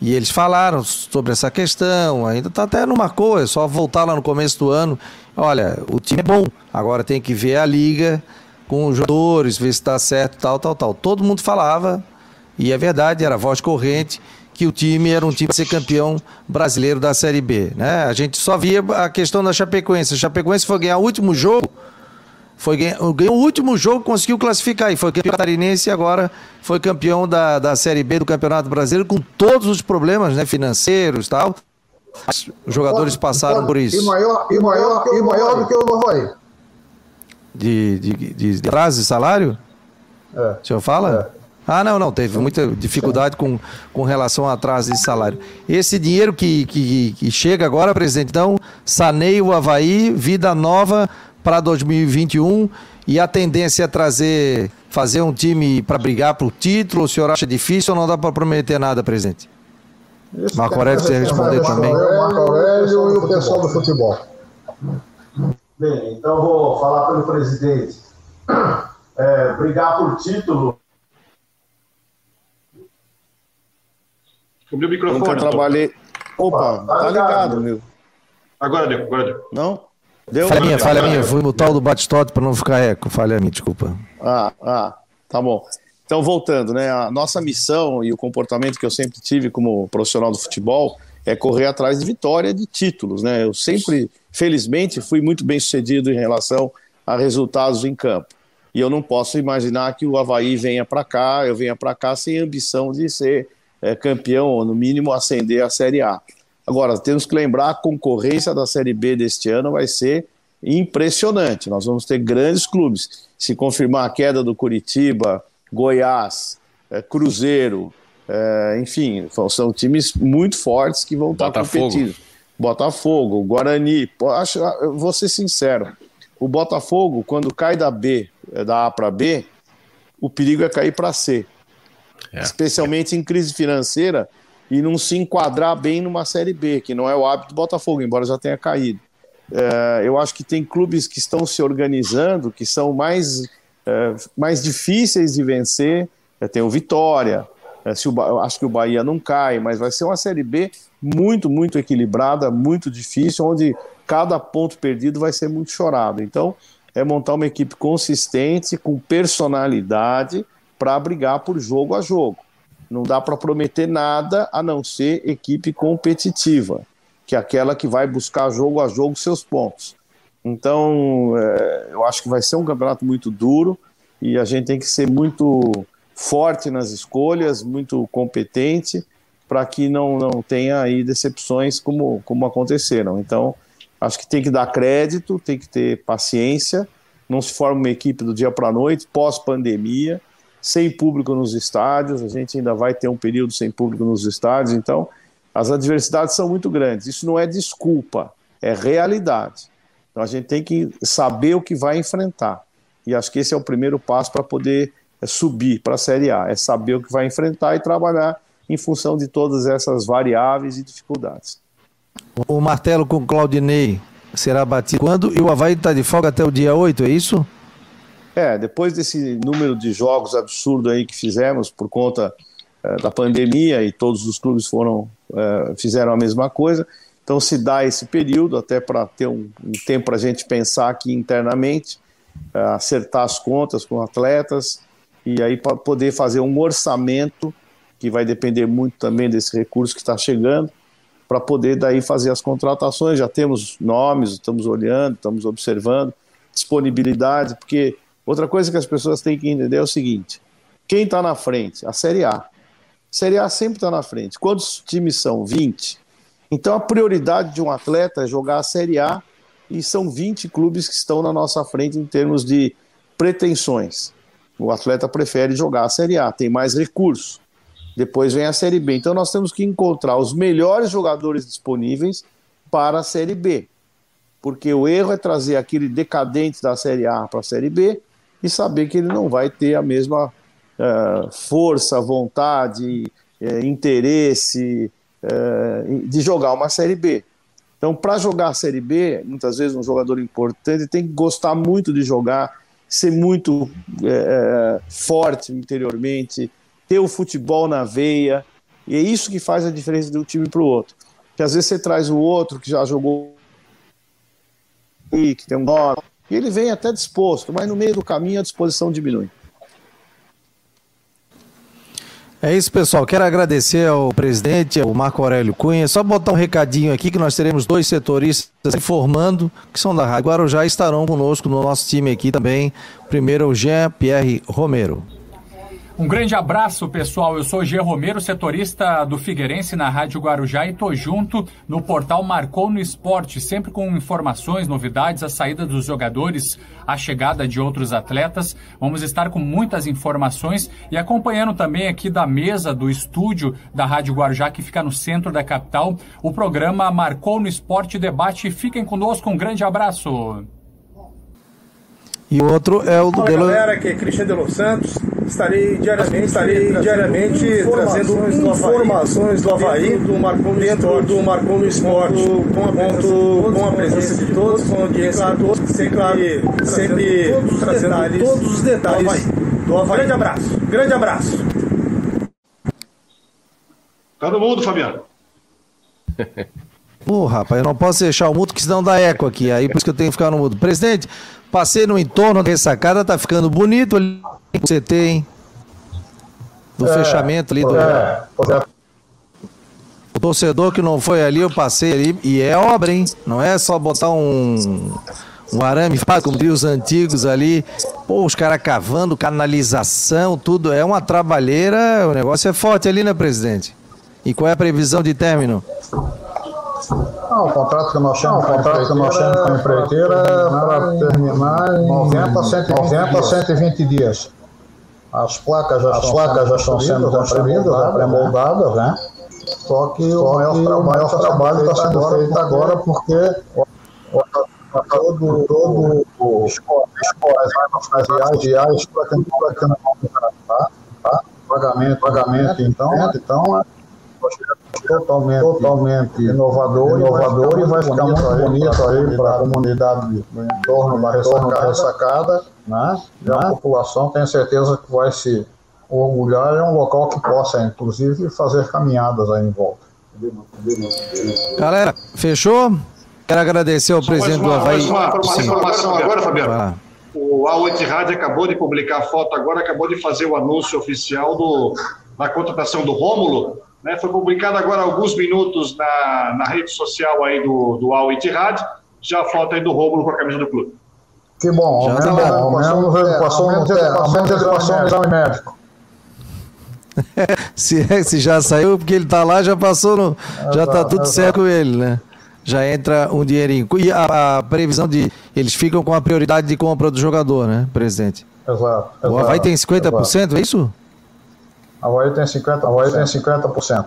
[0.00, 4.14] e eles falaram sobre essa questão, ainda está até numa coisa, é só voltar lá
[4.14, 4.98] no começo do ano.
[5.36, 8.22] Olha, o time é bom, agora tem que ver a liga
[8.68, 10.94] com os jogadores, ver se está certo, tal, tal, tal.
[10.94, 12.04] Todo mundo falava,
[12.56, 14.20] e é verdade, era voz corrente,
[14.54, 17.72] que o time era um time para ser campeão brasileiro da Série B.
[17.74, 18.04] Né?
[18.04, 20.14] A gente só via a questão da Chapecoense.
[20.14, 21.68] A Chapecoense foi ganhar o último jogo
[22.58, 26.28] foi, ganhou, o último jogo, conseguiu classificar e foi campeão catarinense e agora
[26.60, 31.28] foi campeão da, da Série B do Campeonato Brasileiro com todos os problemas né, financeiros
[31.28, 31.54] e tal.
[32.26, 34.02] Os jogadores passaram por isso.
[34.02, 36.30] E maior, e maior, e maior do que o Havaí.
[37.54, 39.56] De, de, de, de atraso de salário?
[40.34, 40.56] É.
[40.60, 41.32] O senhor fala?
[41.34, 41.38] É.
[41.70, 43.60] Ah, não, não, teve muita dificuldade com,
[43.92, 45.38] com relação a atraso de salário.
[45.68, 51.08] Esse dinheiro que, que, que chega agora, presidente, então, saneia o Havaí, vida nova
[51.48, 52.68] para 2021
[53.06, 57.04] e a tendência é trazer, fazer um time para brigar para o título?
[57.04, 59.48] O senhor acha difícil ou não dá para prometer nada, presidente?
[60.34, 61.90] Isso Marco Aurélio, você responder também.
[61.90, 64.18] Marco Aurélio e o pessoal do futebol.
[65.78, 67.96] Bem, então vou falar pelo presidente.
[69.16, 70.78] É, brigar por título.
[74.70, 75.20] O meu microfone.
[75.20, 75.94] Nunca trabalhei.
[76.36, 77.80] Opa, tá, tá ligado, meu.
[78.60, 79.48] Agora deu, agora deu.
[79.50, 79.87] Não?
[80.30, 80.48] Deu?
[80.48, 81.22] Falha minha, falha minha.
[81.22, 83.08] Fui mutar o do Batistote para não ficar eco.
[83.08, 83.96] Falha minha, desculpa.
[84.20, 84.94] Ah, ah,
[85.28, 85.64] tá bom.
[86.04, 86.90] Então, voltando, né?
[86.90, 91.36] A nossa missão e o comportamento que eu sempre tive como profissional do futebol é
[91.36, 93.44] correr atrás de vitória, de títulos, né?
[93.44, 96.72] Eu sempre, felizmente, fui muito bem sucedido em relação
[97.06, 98.28] a resultados em campo.
[98.74, 102.16] E eu não posso imaginar que o Havaí venha para cá, eu venha para cá
[102.16, 103.48] sem ambição de ser
[103.82, 106.20] é, campeão, ou no mínimo ascender a Série A.
[106.68, 110.26] Agora, temos que lembrar, a concorrência da Série B deste ano vai ser
[110.62, 111.70] impressionante.
[111.70, 113.28] Nós vamos ter grandes clubes.
[113.38, 115.42] Se confirmar a queda do Curitiba,
[115.72, 116.58] Goiás,
[116.90, 117.92] é, Cruzeiro,
[118.28, 122.14] é, enfim, são times muito fortes que vão estar competindo.
[122.58, 124.10] Botafogo, Guarani.
[124.36, 124.60] Acho,
[124.94, 125.96] vou ser sincero,
[126.38, 129.44] o Botafogo, quando cai da B, é, da A para B,
[130.20, 131.46] o perigo é cair para C.
[132.32, 132.40] É.
[132.40, 134.28] Especialmente em crise financeira
[134.70, 138.02] e não se enquadrar bem numa Série B, que não é o hábito do Botafogo,
[138.02, 139.00] embora já tenha caído.
[139.50, 143.48] É, eu acho que tem clubes que estão se organizando, que são mais,
[143.86, 146.08] é, mais difíceis de vencer.
[146.40, 147.46] É, tem o Vitória,
[147.84, 150.70] é, se o, acho que o Bahia não cai, mas vai ser uma Série B
[151.00, 153.74] muito, muito equilibrada, muito difícil, onde
[154.06, 156.22] cada ponto perdido vai ser muito chorado.
[156.22, 156.54] Então,
[156.94, 160.44] é montar uma equipe consistente, com personalidade,
[160.78, 162.38] para brigar por jogo a jogo.
[162.90, 166.82] Não dá para prometer nada a não ser equipe competitiva,
[167.26, 169.94] que é aquela que vai buscar jogo a jogo seus pontos.
[170.44, 173.78] Então, é, eu acho que vai ser um campeonato muito duro
[174.20, 179.04] e a gente tem que ser muito forte nas escolhas, muito competente,
[179.48, 183.18] para que não, não tenha aí decepções como, como aconteceram.
[183.18, 183.54] Então,
[184.00, 186.88] acho que tem que dar crédito, tem que ter paciência,
[187.28, 190.20] não se forma uma equipe do dia para a noite, pós-pandemia,
[190.68, 194.74] sem público nos estádios, a gente ainda vai ter um período sem público nos estádios,
[194.74, 195.08] então
[195.54, 197.06] as adversidades são muito grandes.
[197.06, 199.70] Isso não é desculpa, é realidade.
[200.10, 202.60] Então a gente tem que saber o que vai enfrentar.
[203.06, 204.92] E acho que esse é o primeiro passo para poder
[205.22, 208.38] é, subir para a Série A, é saber o que vai enfrentar e trabalhar
[208.68, 211.62] em função de todas essas variáveis e dificuldades.
[212.46, 213.98] O martelo com Claudinei
[214.34, 215.34] será batido quando?
[215.34, 217.46] E o Havaí está de folga até o dia 8, é isso?
[218.38, 222.32] É, depois desse número de jogos absurdo aí que fizemos por conta
[222.84, 226.86] é, da pandemia e todos os clubes foram é, fizeram a mesma coisa,
[227.24, 230.88] então se dá esse período até para ter um, um tempo para a gente pensar
[230.88, 231.98] aqui internamente,
[232.54, 234.78] é, acertar as contas com atletas
[235.26, 237.52] e aí para poder fazer um orçamento
[237.98, 240.70] que vai depender muito também desse recurso que está chegando
[241.26, 243.18] para poder daí fazer as contratações.
[243.18, 246.14] Já temos nomes, estamos olhando, estamos observando
[246.54, 247.96] disponibilidade, porque
[248.28, 250.38] Outra coisa que as pessoas têm que entender é o seguinte:
[250.86, 251.86] quem está na frente?
[251.86, 252.32] A Série A.
[252.32, 252.46] A
[253.10, 254.38] Série A sempre está na frente.
[254.38, 255.46] Quantos times são?
[255.46, 255.98] 20.
[256.50, 259.22] Então a prioridade de um atleta é jogar a Série A
[259.70, 262.76] e são 20 clubes que estão na nossa frente em termos de
[263.16, 264.12] pretensões.
[264.58, 267.40] O atleta prefere jogar a Série A, tem mais recursos.
[267.96, 268.94] Depois vem a Série B.
[268.94, 272.22] Então nós temos que encontrar os melhores jogadores disponíveis
[272.70, 273.66] para a Série B.
[274.42, 278.02] Porque o erro é trazer aquele decadente da Série A para a Série B
[278.42, 283.10] e saber que ele não vai ter a mesma uh, força, vontade,
[283.40, 284.90] uh, interesse
[285.22, 287.24] uh, de jogar uma Série B.
[287.76, 291.92] Então, para jogar a Série B, muitas vezes um jogador importante tem que gostar muito
[291.92, 293.70] de jogar, ser muito
[294.88, 296.50] forte interiormente,
[296.88, 298.44] ter o futebol na veia,
[298.84, 300.96] e é isso que faz a diferença de um time para o outro.
[301.36, 303.36] Que às vezes você traz o outro que já jogou
[305.10, 305.98] que tem um nome,
[306.30, 309.28] e ele vem até disposto, mas no meio do caminho a disposição diminui.
[312.40, 313.04] É isso, pessoal.
[313.04, 315.88] Quero agradecer ao presidente, ao Marco Aurélio Cunha.
[315.88, 320.30] Só botar um recadinho aqui que nós teremos dois setoristas informando, que são da Rádio
[320.30, 322.72] Guarujá, estarão conosco no nosso time aqui também.
[323.08, 325.02] Primeiro, o Jean-Pierre Romero.
[325.98, 327.36] Um grande abraço, pessoal.
[327.36, 327.76] Eu sou G.
[327.78, 333.40] Romero, setorista do Figueirense na Rádio Guarujá e tô junto no portal Marcou no Esporte,
[333.40, 336.56] sempre com informações, novidades, a saída dos jogadores,
[336.86, 338.56] a chegada de outros atletas.
[338.80, 344.14] Vamos estar com muitas informações e acompanhando também aqui da mesa do estúdio da Rádio
[344.14, 348.52] Guarujá, que fica no centro da capital, o programa Marcou no Esporte Debate.
[348.52, 350.46] Fiquem conosco, um grande abraço.
[352.30, 354.96] E o outro é o do Fala, galera, que é Cristian de Los Santos.
[355.28, 361.22] Estarei diariamente, estarei diariamente trazendo informações do Havaí dentro do Marcon no dentro Esporte, do
[361.22, 362.22] Marcon no Esporte,
[362.54, 366.40] com a presença, todos, com a presença de todos, com a audiência de todos, sempre,
[366.64, 369.20] sempre todos trazendo detalhes, todos os detalhes do Havaí.
[369.66, 369.96] do Havaí.
[369.98, 371.44] Grande abraço, grande abraço.
[374.18, 375.02] Tá no mudo, Fabiano.
[377.04, 379.50] Pô, rapaz, eu não posso deixar o mudo, que senão dá eco aqui.
[379.50, 380.56] Aí por isso que eu tenho que ficar no mudo.
[380.56, 381.06] Presidente,
[381.52, 384.20] passei no entorno da ressacada, tá ficando bonito ali
[384.52, 385.26] CT, hein?
[386.76, 387.76] Do é, fechamento ali do.
[387.76, 388.22] É,
[390.14, 393.04] O torcedor que não foi ali, eu passei ali, e é obra, hein?
[393.26, 394.92] Não é só botar um,
[395.52, 397.64] um arame, como diziam os antigos ali.
[398.06, 400.72] Pô, os caras cavando, canalização, tudo.
[400.72, 403.76] É uma trabalheira, o negócio é forte ali, né, presidente?
[404.24, 405.62] E qual é a previsão de término?
[407.30, 411.86] Não, o contrato o contrato que nós temos com a empreiteira é para terminar em
[411.86, 412.40] 90
[413.18, 414.30] a 120 dias.
[415.12, 418.94] As placas já, As placas já estão sendo construídas, já pré-moldadas, né?
[419.46, 423.36] Só que Só o maior maior tá trabalho está sendo agora feito agora porque
[424.90, 426.46] todo, todo o
[428.18, 429.24] materiais para quem
[429.62, 429.76] não
[430.46, 431.20] tá?
[431.48, 433.64] Pagamento, pagamento, então, então
[434.86, 441.00] totalmente, totalmente inovador, inovador e vai ficar muito bonito aí para a comunidade do entorno
[441.50, 443.02] da ressacada né?
[443.22, 445.46] E a população tem certeza que vai se
[445.88, 449.88] orgulhar, é um local que possa, inclusive, fazer caminhadas aí em volta.
[451.58, 452.72] Galera, fechou?
[453.26, 454.76] Quero agradecer ao Só presidente uma, do Havaí.
[454.78, 456.52] Mais uma, uma informação agora, Fabiano.
[456.52, 456.74] Ah.
[457.14, 461.36] O A8 Rádio acabou de publicar a foto agora, acabou de fazer o anúncio oficial
[461.36, 461.74] do,
[462.18, 463.60] da contratação do Rômulo.
[463.82, 463.96] Né?
[463.96, 468.66] Foi publicado agora há alguns minutos na, na rede social aí do, do A8 Rádio,
[469.00, 470.74] já a foto aí do Rômulo com a camisa do clube.
[471.40, 475.58] Que bom, já tá passou, ao menos ele passou no exame médico.
[477.54, 480.16] se, se já saiu, porque ele tá lá, já passou no.
[480.52, 482.00] Já tá tudo certo com ele, né?
[482.42, 483.68] Já entra um dinheirinho.
[483.78, 485.12] E a, a, previsão de.
[485.36, 488.26] Eles ficam com a prioridade de compra do jogador, né, presidente?
[488.48, 488.90] Exato.
[488.98, 490.36] exato o Havaí tem 50%, exato.
[490.36, 490.72] é isso?
[491.80, 492.64] A Havaí tem 50%.
[492.64, 493.86] A Havaí tem 50%.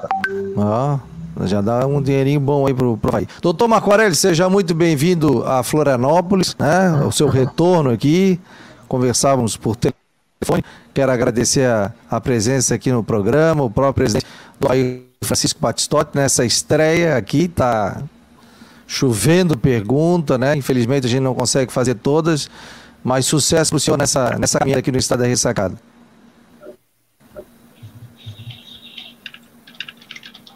[0.57, 0.99] Ah.
[1.45, 3.27] Já dá um dinheirinho bom aí pro, pro Havaí.
[3.41, 6.91] Doutor Macorelli, seja muito bem-vindo a Florianópolis, né?
[7.05, 8.39] O seu retorno aqui.
[8.87, 10.63] Conversávamos por telefone.
[10.93, 14.25] Quero agradecer a, a presença aqui no programa, o próprio presidente
[14.59, 17.47] do Havaí, Francisco Batistotti, nessa estreia aqui.
[17.47, 18.01] Tá
[18.85, 20.55] chovendo pergunta, né?
[20.55, 22.49] Infelizmente a gente não consegue fazer todas,
[23.01, 25.75] mas sucesso pro senhor nessa, nessa caminhada aqui no estado da ressacada.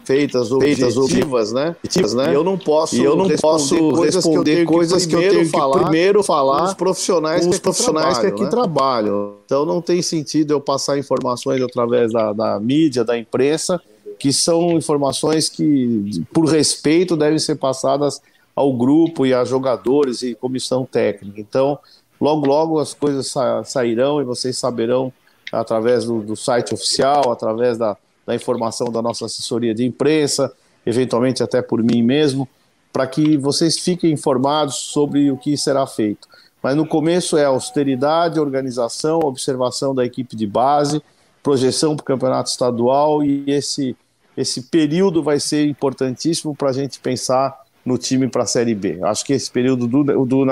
[0.06, 1.74] Feitas objetivas, né?
[2.14, 2.30] né?
[2.30, 5.82] E eu não posso, e eu não posso responder coisas que eu tenho que falar,
[5.82, 8.48] primeiro falar os profissionais, os que, profissionais que aqui né?
[8.48, 9.34] trabalham.
[9.44, 13.82] Então não tem sentido eu passar informações através da, da mídia, da imprensa,
[14.16, 18.22] que são informações que, por respeito, devem ser passadas
[18.54, 21.40] ao grupo e a jogadores e comissão técnica.
[21.40, 21.78] Então,
[22.20, 25.12] logo, logo as coisas sa sairão e vocês saberão
[25.52, 27.96] através do, do site oficial, através da,
[28.26, 30.52] da informação da nossa assessoria de imprensa,
[30.84, 32.48] eventualmente até por mim mesmo,
[32.92, 36.28] para que vocês fiquem informados sobre o que será feito.
[36.62, 41.02] Mas no começo é austeridade, organização, observação da equipe de base,
[41.42, 43.96] projeção para o campeonato estadual e esse,
[44.36, 48.98] esse período vai ser importantíssimo para a gente pensar no time para a Série B.
[49.04, 50.44] Acho que esse período do, do,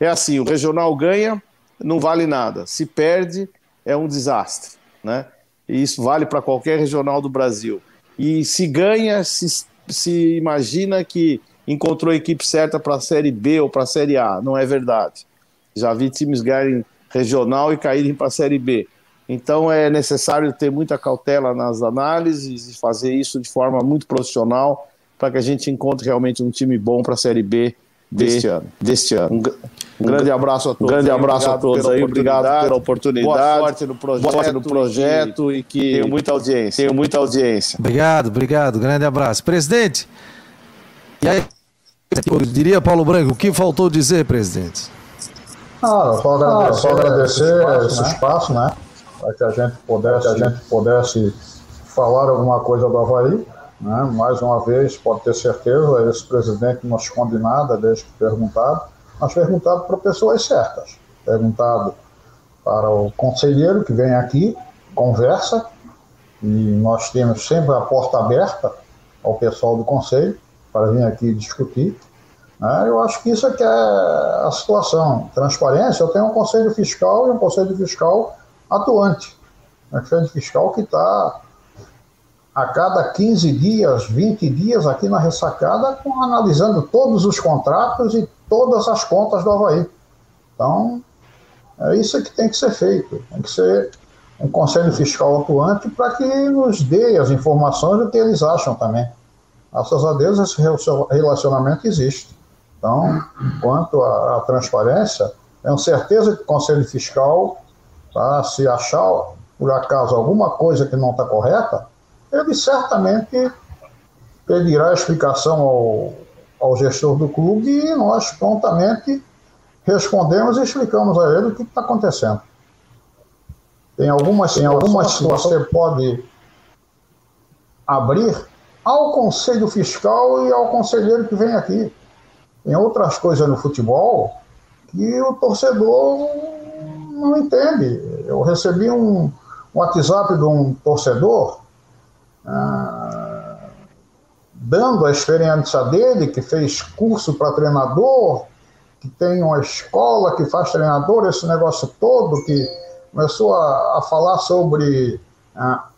[0.00, 1.40] é assim: o regional ganha,
[1.78, 3.48] não vale nada, se perde,
[3.84, 4.76] é um desastre.
[5.04, 5.24] Né?
[5.70, 7.80] E isso vale para qualquer regional do Brasil.
[8.18, 13.60] E se ganha, se, se imagina que encontrou a equipe certa para a Série B
[13.60, 14.40] ou para a Série A.
[14.42, 15.24] Não é verdade.
[15.74, 18.88] Já vi times ganharem regional e caírem para a Série B.
[19.28, 24.88] Então é necessário ter muita cautela nas análises e fazer isso de forma muito profissional
[25.16, 27.76] para que a gente encontre realmente um time bom para a Série B
[28.10, 28.66] deste ano.
[28.80, 29.42] Deste ano.
[30.00, 30.90] Um grande abraço a todos.
[30.90, 32.02] Um grande abraço a todos aí.
[32.02, 33.26] Obrigado pela oportunidade.
[33.26, 36.84] Boa sorte no projeto, Boa sorte no projeto e que, tenho muita audiência.
[36.84, 37.76] Tenho muita audiência.
[37.78, 38.78] Obrigado, obrigado.
[38.78, 39.44] Grande abraço.
[39.44, 40.08] Presidente,
[41.22, 41.44] e aí,
[42.30, 44.90] eu diria Paulo Branco, o que faltou dizer, presidente?
[45.82, 48.72] Ah, só agradecer, ah, só agradecer esse espaço, né?
[49.20, 51.34] Para que a gente pudesse, a gente pudesse
[51.84, 53.46] falar alguma coisa do Havaí.
[53.80, 54.02] Né?
[54.12, 58.82] Mais uma vez, pode ter certeza, esse presidente não esconde nada desde que perguntado
[59.20, 60.98] mas perguntado para pessoas certas.
[61.24, 61.94] Perguntado
[62.64, 64.56] para o conselheiro que vem aqui,
[64.94, 65.66] conversa,
[66.42, 68.72] e nós temos sempre a porta aberta
[69.22, 70.38] ao pessoal do conselho
[70.72, 72.00] para vir aqui discutir.
[72.58, 72.84] Né?
[72.86, 75.30] Eu acho que isso é que é a situação.
[75.34, 78.38] Transparência, eu tenho um conselho fiscal e um conselho fiscal
[78.70, 79.38] atuante.
[79.92, 81.40] Um conselho fiscal que está
[82.60, 88.86] a cada 15 dias, 20 dias aqui na ressacada, analisando todos os contratos e todas
[88.88, 89.88] as contas do Havaí.
[90.54, 91.02] Então,
[91.80, 93.22] é isso que tem que ser feito.
[93.30, 93.90] Tem que ser
[94.38, 99.08] um conselho fiscal atuante para que nos dê as informações do que eles acham também.
[99.72, 100.60] Graças a Deus esse
[101.10, 102.36] relacionamento existe.
[102.78, 103.22] Então,
[103.60, 105.30] quanto à, à transparência,
[105.62, 107.62] tenho certeza que o conselho fiscal,
[108.12, 111.86] tá, se achar por acaso alguma coisa que não está correta,
[112.32, 113.52] ele certamente
[114.46, 116.14] pedirá explicação ao,
[116.60, 119.22] ao gestor do clube e nós prontamente
[119.84, 122.40] respondemos e explicamos a ele o que está acontecendo.
[123.96, 126.24] Tem algumas, tem algumas que você pode
[127.86, 128.34] abrir
[128.84, 131.92] ao conselho fiscal e ao conselheiro que vem aqui.
[132.64, 134.36] Tem outras coisas no futebol
[134.88, 136.28] que o torcedor
[137.10, 138.24] não entende.
[138.26, 139.30] Eu recebi um
[139.74, 141.59] WhatsApp de um torcedor
[142.50, 143.56] ah,
[144.54, 148.46] dando a experiência dele, que fez curso para treinador,
[149.00, 152.66] que tem uma escola que faz treinador, esse negócio todo, que
[153.12, 155.20] começou a, a falar sobre
[155.54, 155.88] ah,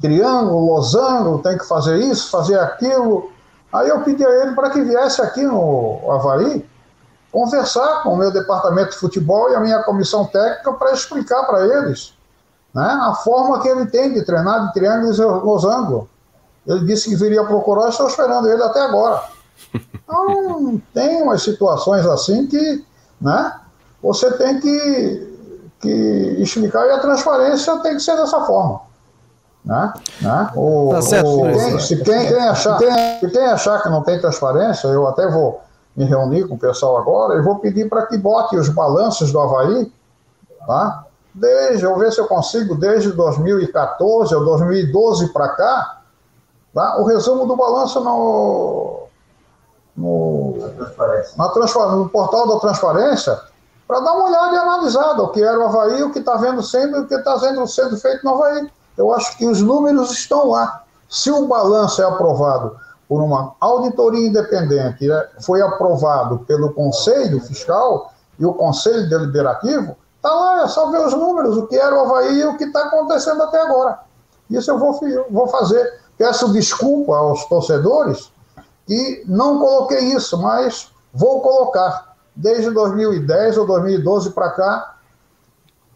[0.00, 3.30] triângulo, losango, tem que fazer isso, fazer aquilo.
[3.72, 6.66] Aí eu pedi a ele para que viesse aqui no Havaí
[7.30, 11.66] conversar com o meu departamento de futebol e a minha comissão técnica para explicar para
[11.66, 12.16] eles
[12.74, 16.08] né, a forma que ele tem de treinar de triângulos e losango.
[16.66, 19.22] Ele disse que viria procurar, estou esperando ele até agora.
[20.10, 22.82] Então, tem umas situações assim que
[23.20, 23.60] né,
[24.02, 25.36] você tem que,
[25.80, 28.80] que explicar e a transparência tem que ser dessa forma.
[29.62, 29.92] Né?
[30.22, 30.50] Né?
[30.56, 34.18] O, tá certo, o, quem, se quem, quem, achar, quem, quem achar que não tem
[34.18, 35.60] transparência, eu até vou
[35.94, 39.38] me reunir com o pessoal agora e vou pedir para que bote os balanços do
[39.38, 39.92] Havaí,
[40.66, 41.04] tá?
[41.34, 46.00] Desde, eu vou ver se eu consigo, desde 2014 ou 2012 para cá,
[46.74, 46.96] tá?
[46.98, 49.06] o resumo do balanço no,
[49.96, 51.86] no, na transparência.
[51.96, 53.40] no portal da transparência,
[53.86, 56.62] para dar uma olhada e analisada o que era o Havaí, o que está vendo
[56.62, 58.70] sendo, o que está sendo, sendo feito no Havaí.
[58.96, 60.82] Eu acho que os números estão lá.
[61.08, 62.76] Se o balanço é aprovado
[63.08, 70.34] por uma auditoria independente, né, foi aprovado pelo Conselho Fiscal e o Conselho Deliberativo, está
[70.34, 72.84] lá, é só ver os números, o que era o Havaí e o que está
[72.84, 74.00] acontecendo até agora.
[74.50, 74.98] Isso eu vou,
[75.30, 76.00] vou fazer.
[76.16, 78.30] Peço desculpa aos torcedores
[78.86, 82.16] que não coloquei isso, mas vou colocar.
[82.34, 84.96] Desde 2010 ou 2012 para cá,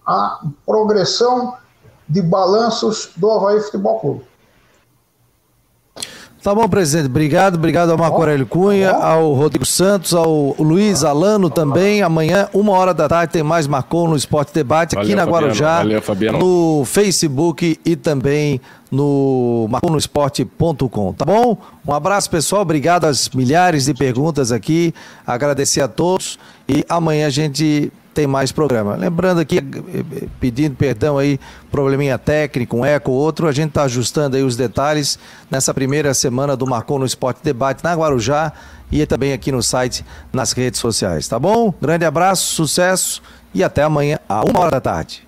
[0.04, 1.56] a progressão
[2.08, 4.31] de balanços do Havaí Futebol Clube.
[6.42, 7.06] Tá bom, presidente.
[7.06, 7.54] Obrigado.
[7.54, 12.02] Obrigado ao Marco Aurélio Cunha, ao Rodrigo Santos, ao Luiz Alano também.
[12.02, 15.78] Amanhã, uma hora da tarde, tem mais Marcou no Esporte Debate aqui na Guarujá.
[15.78, 16.40] Valeu, Fabiano.
[16.40, 18.60] No Facebook e também
[18.90, 21.56] no marconosport.com, tá bom?
[21.86, 22.62] Um abraço, pessoal.
[22.62, 24.92] Obrigado às milhares de perguntas aqui.
[25.24, 26.40] Agradecer a todos.
[26.68, 28.94] E amanhã a gente tem mais programa.
[28.96, 29.60] Lembrando aqui,
[30.40, 31.38] pedindo perdão aí,
[31.70, 35.18] probleminha técnico, um eco, outro, a gente está ajustando aí os detalhes
[35.50, 38.52] nessa primeira semana do Marcou no Esporte Debate na Guarujá
[38.90, 41.72] e também aqui no site, nas redes sociais, tá bom?
[41.80, 43.22] Grande abraço, sucesso
[43.54, 45.26] e até amanhã, a uma hora da tarde.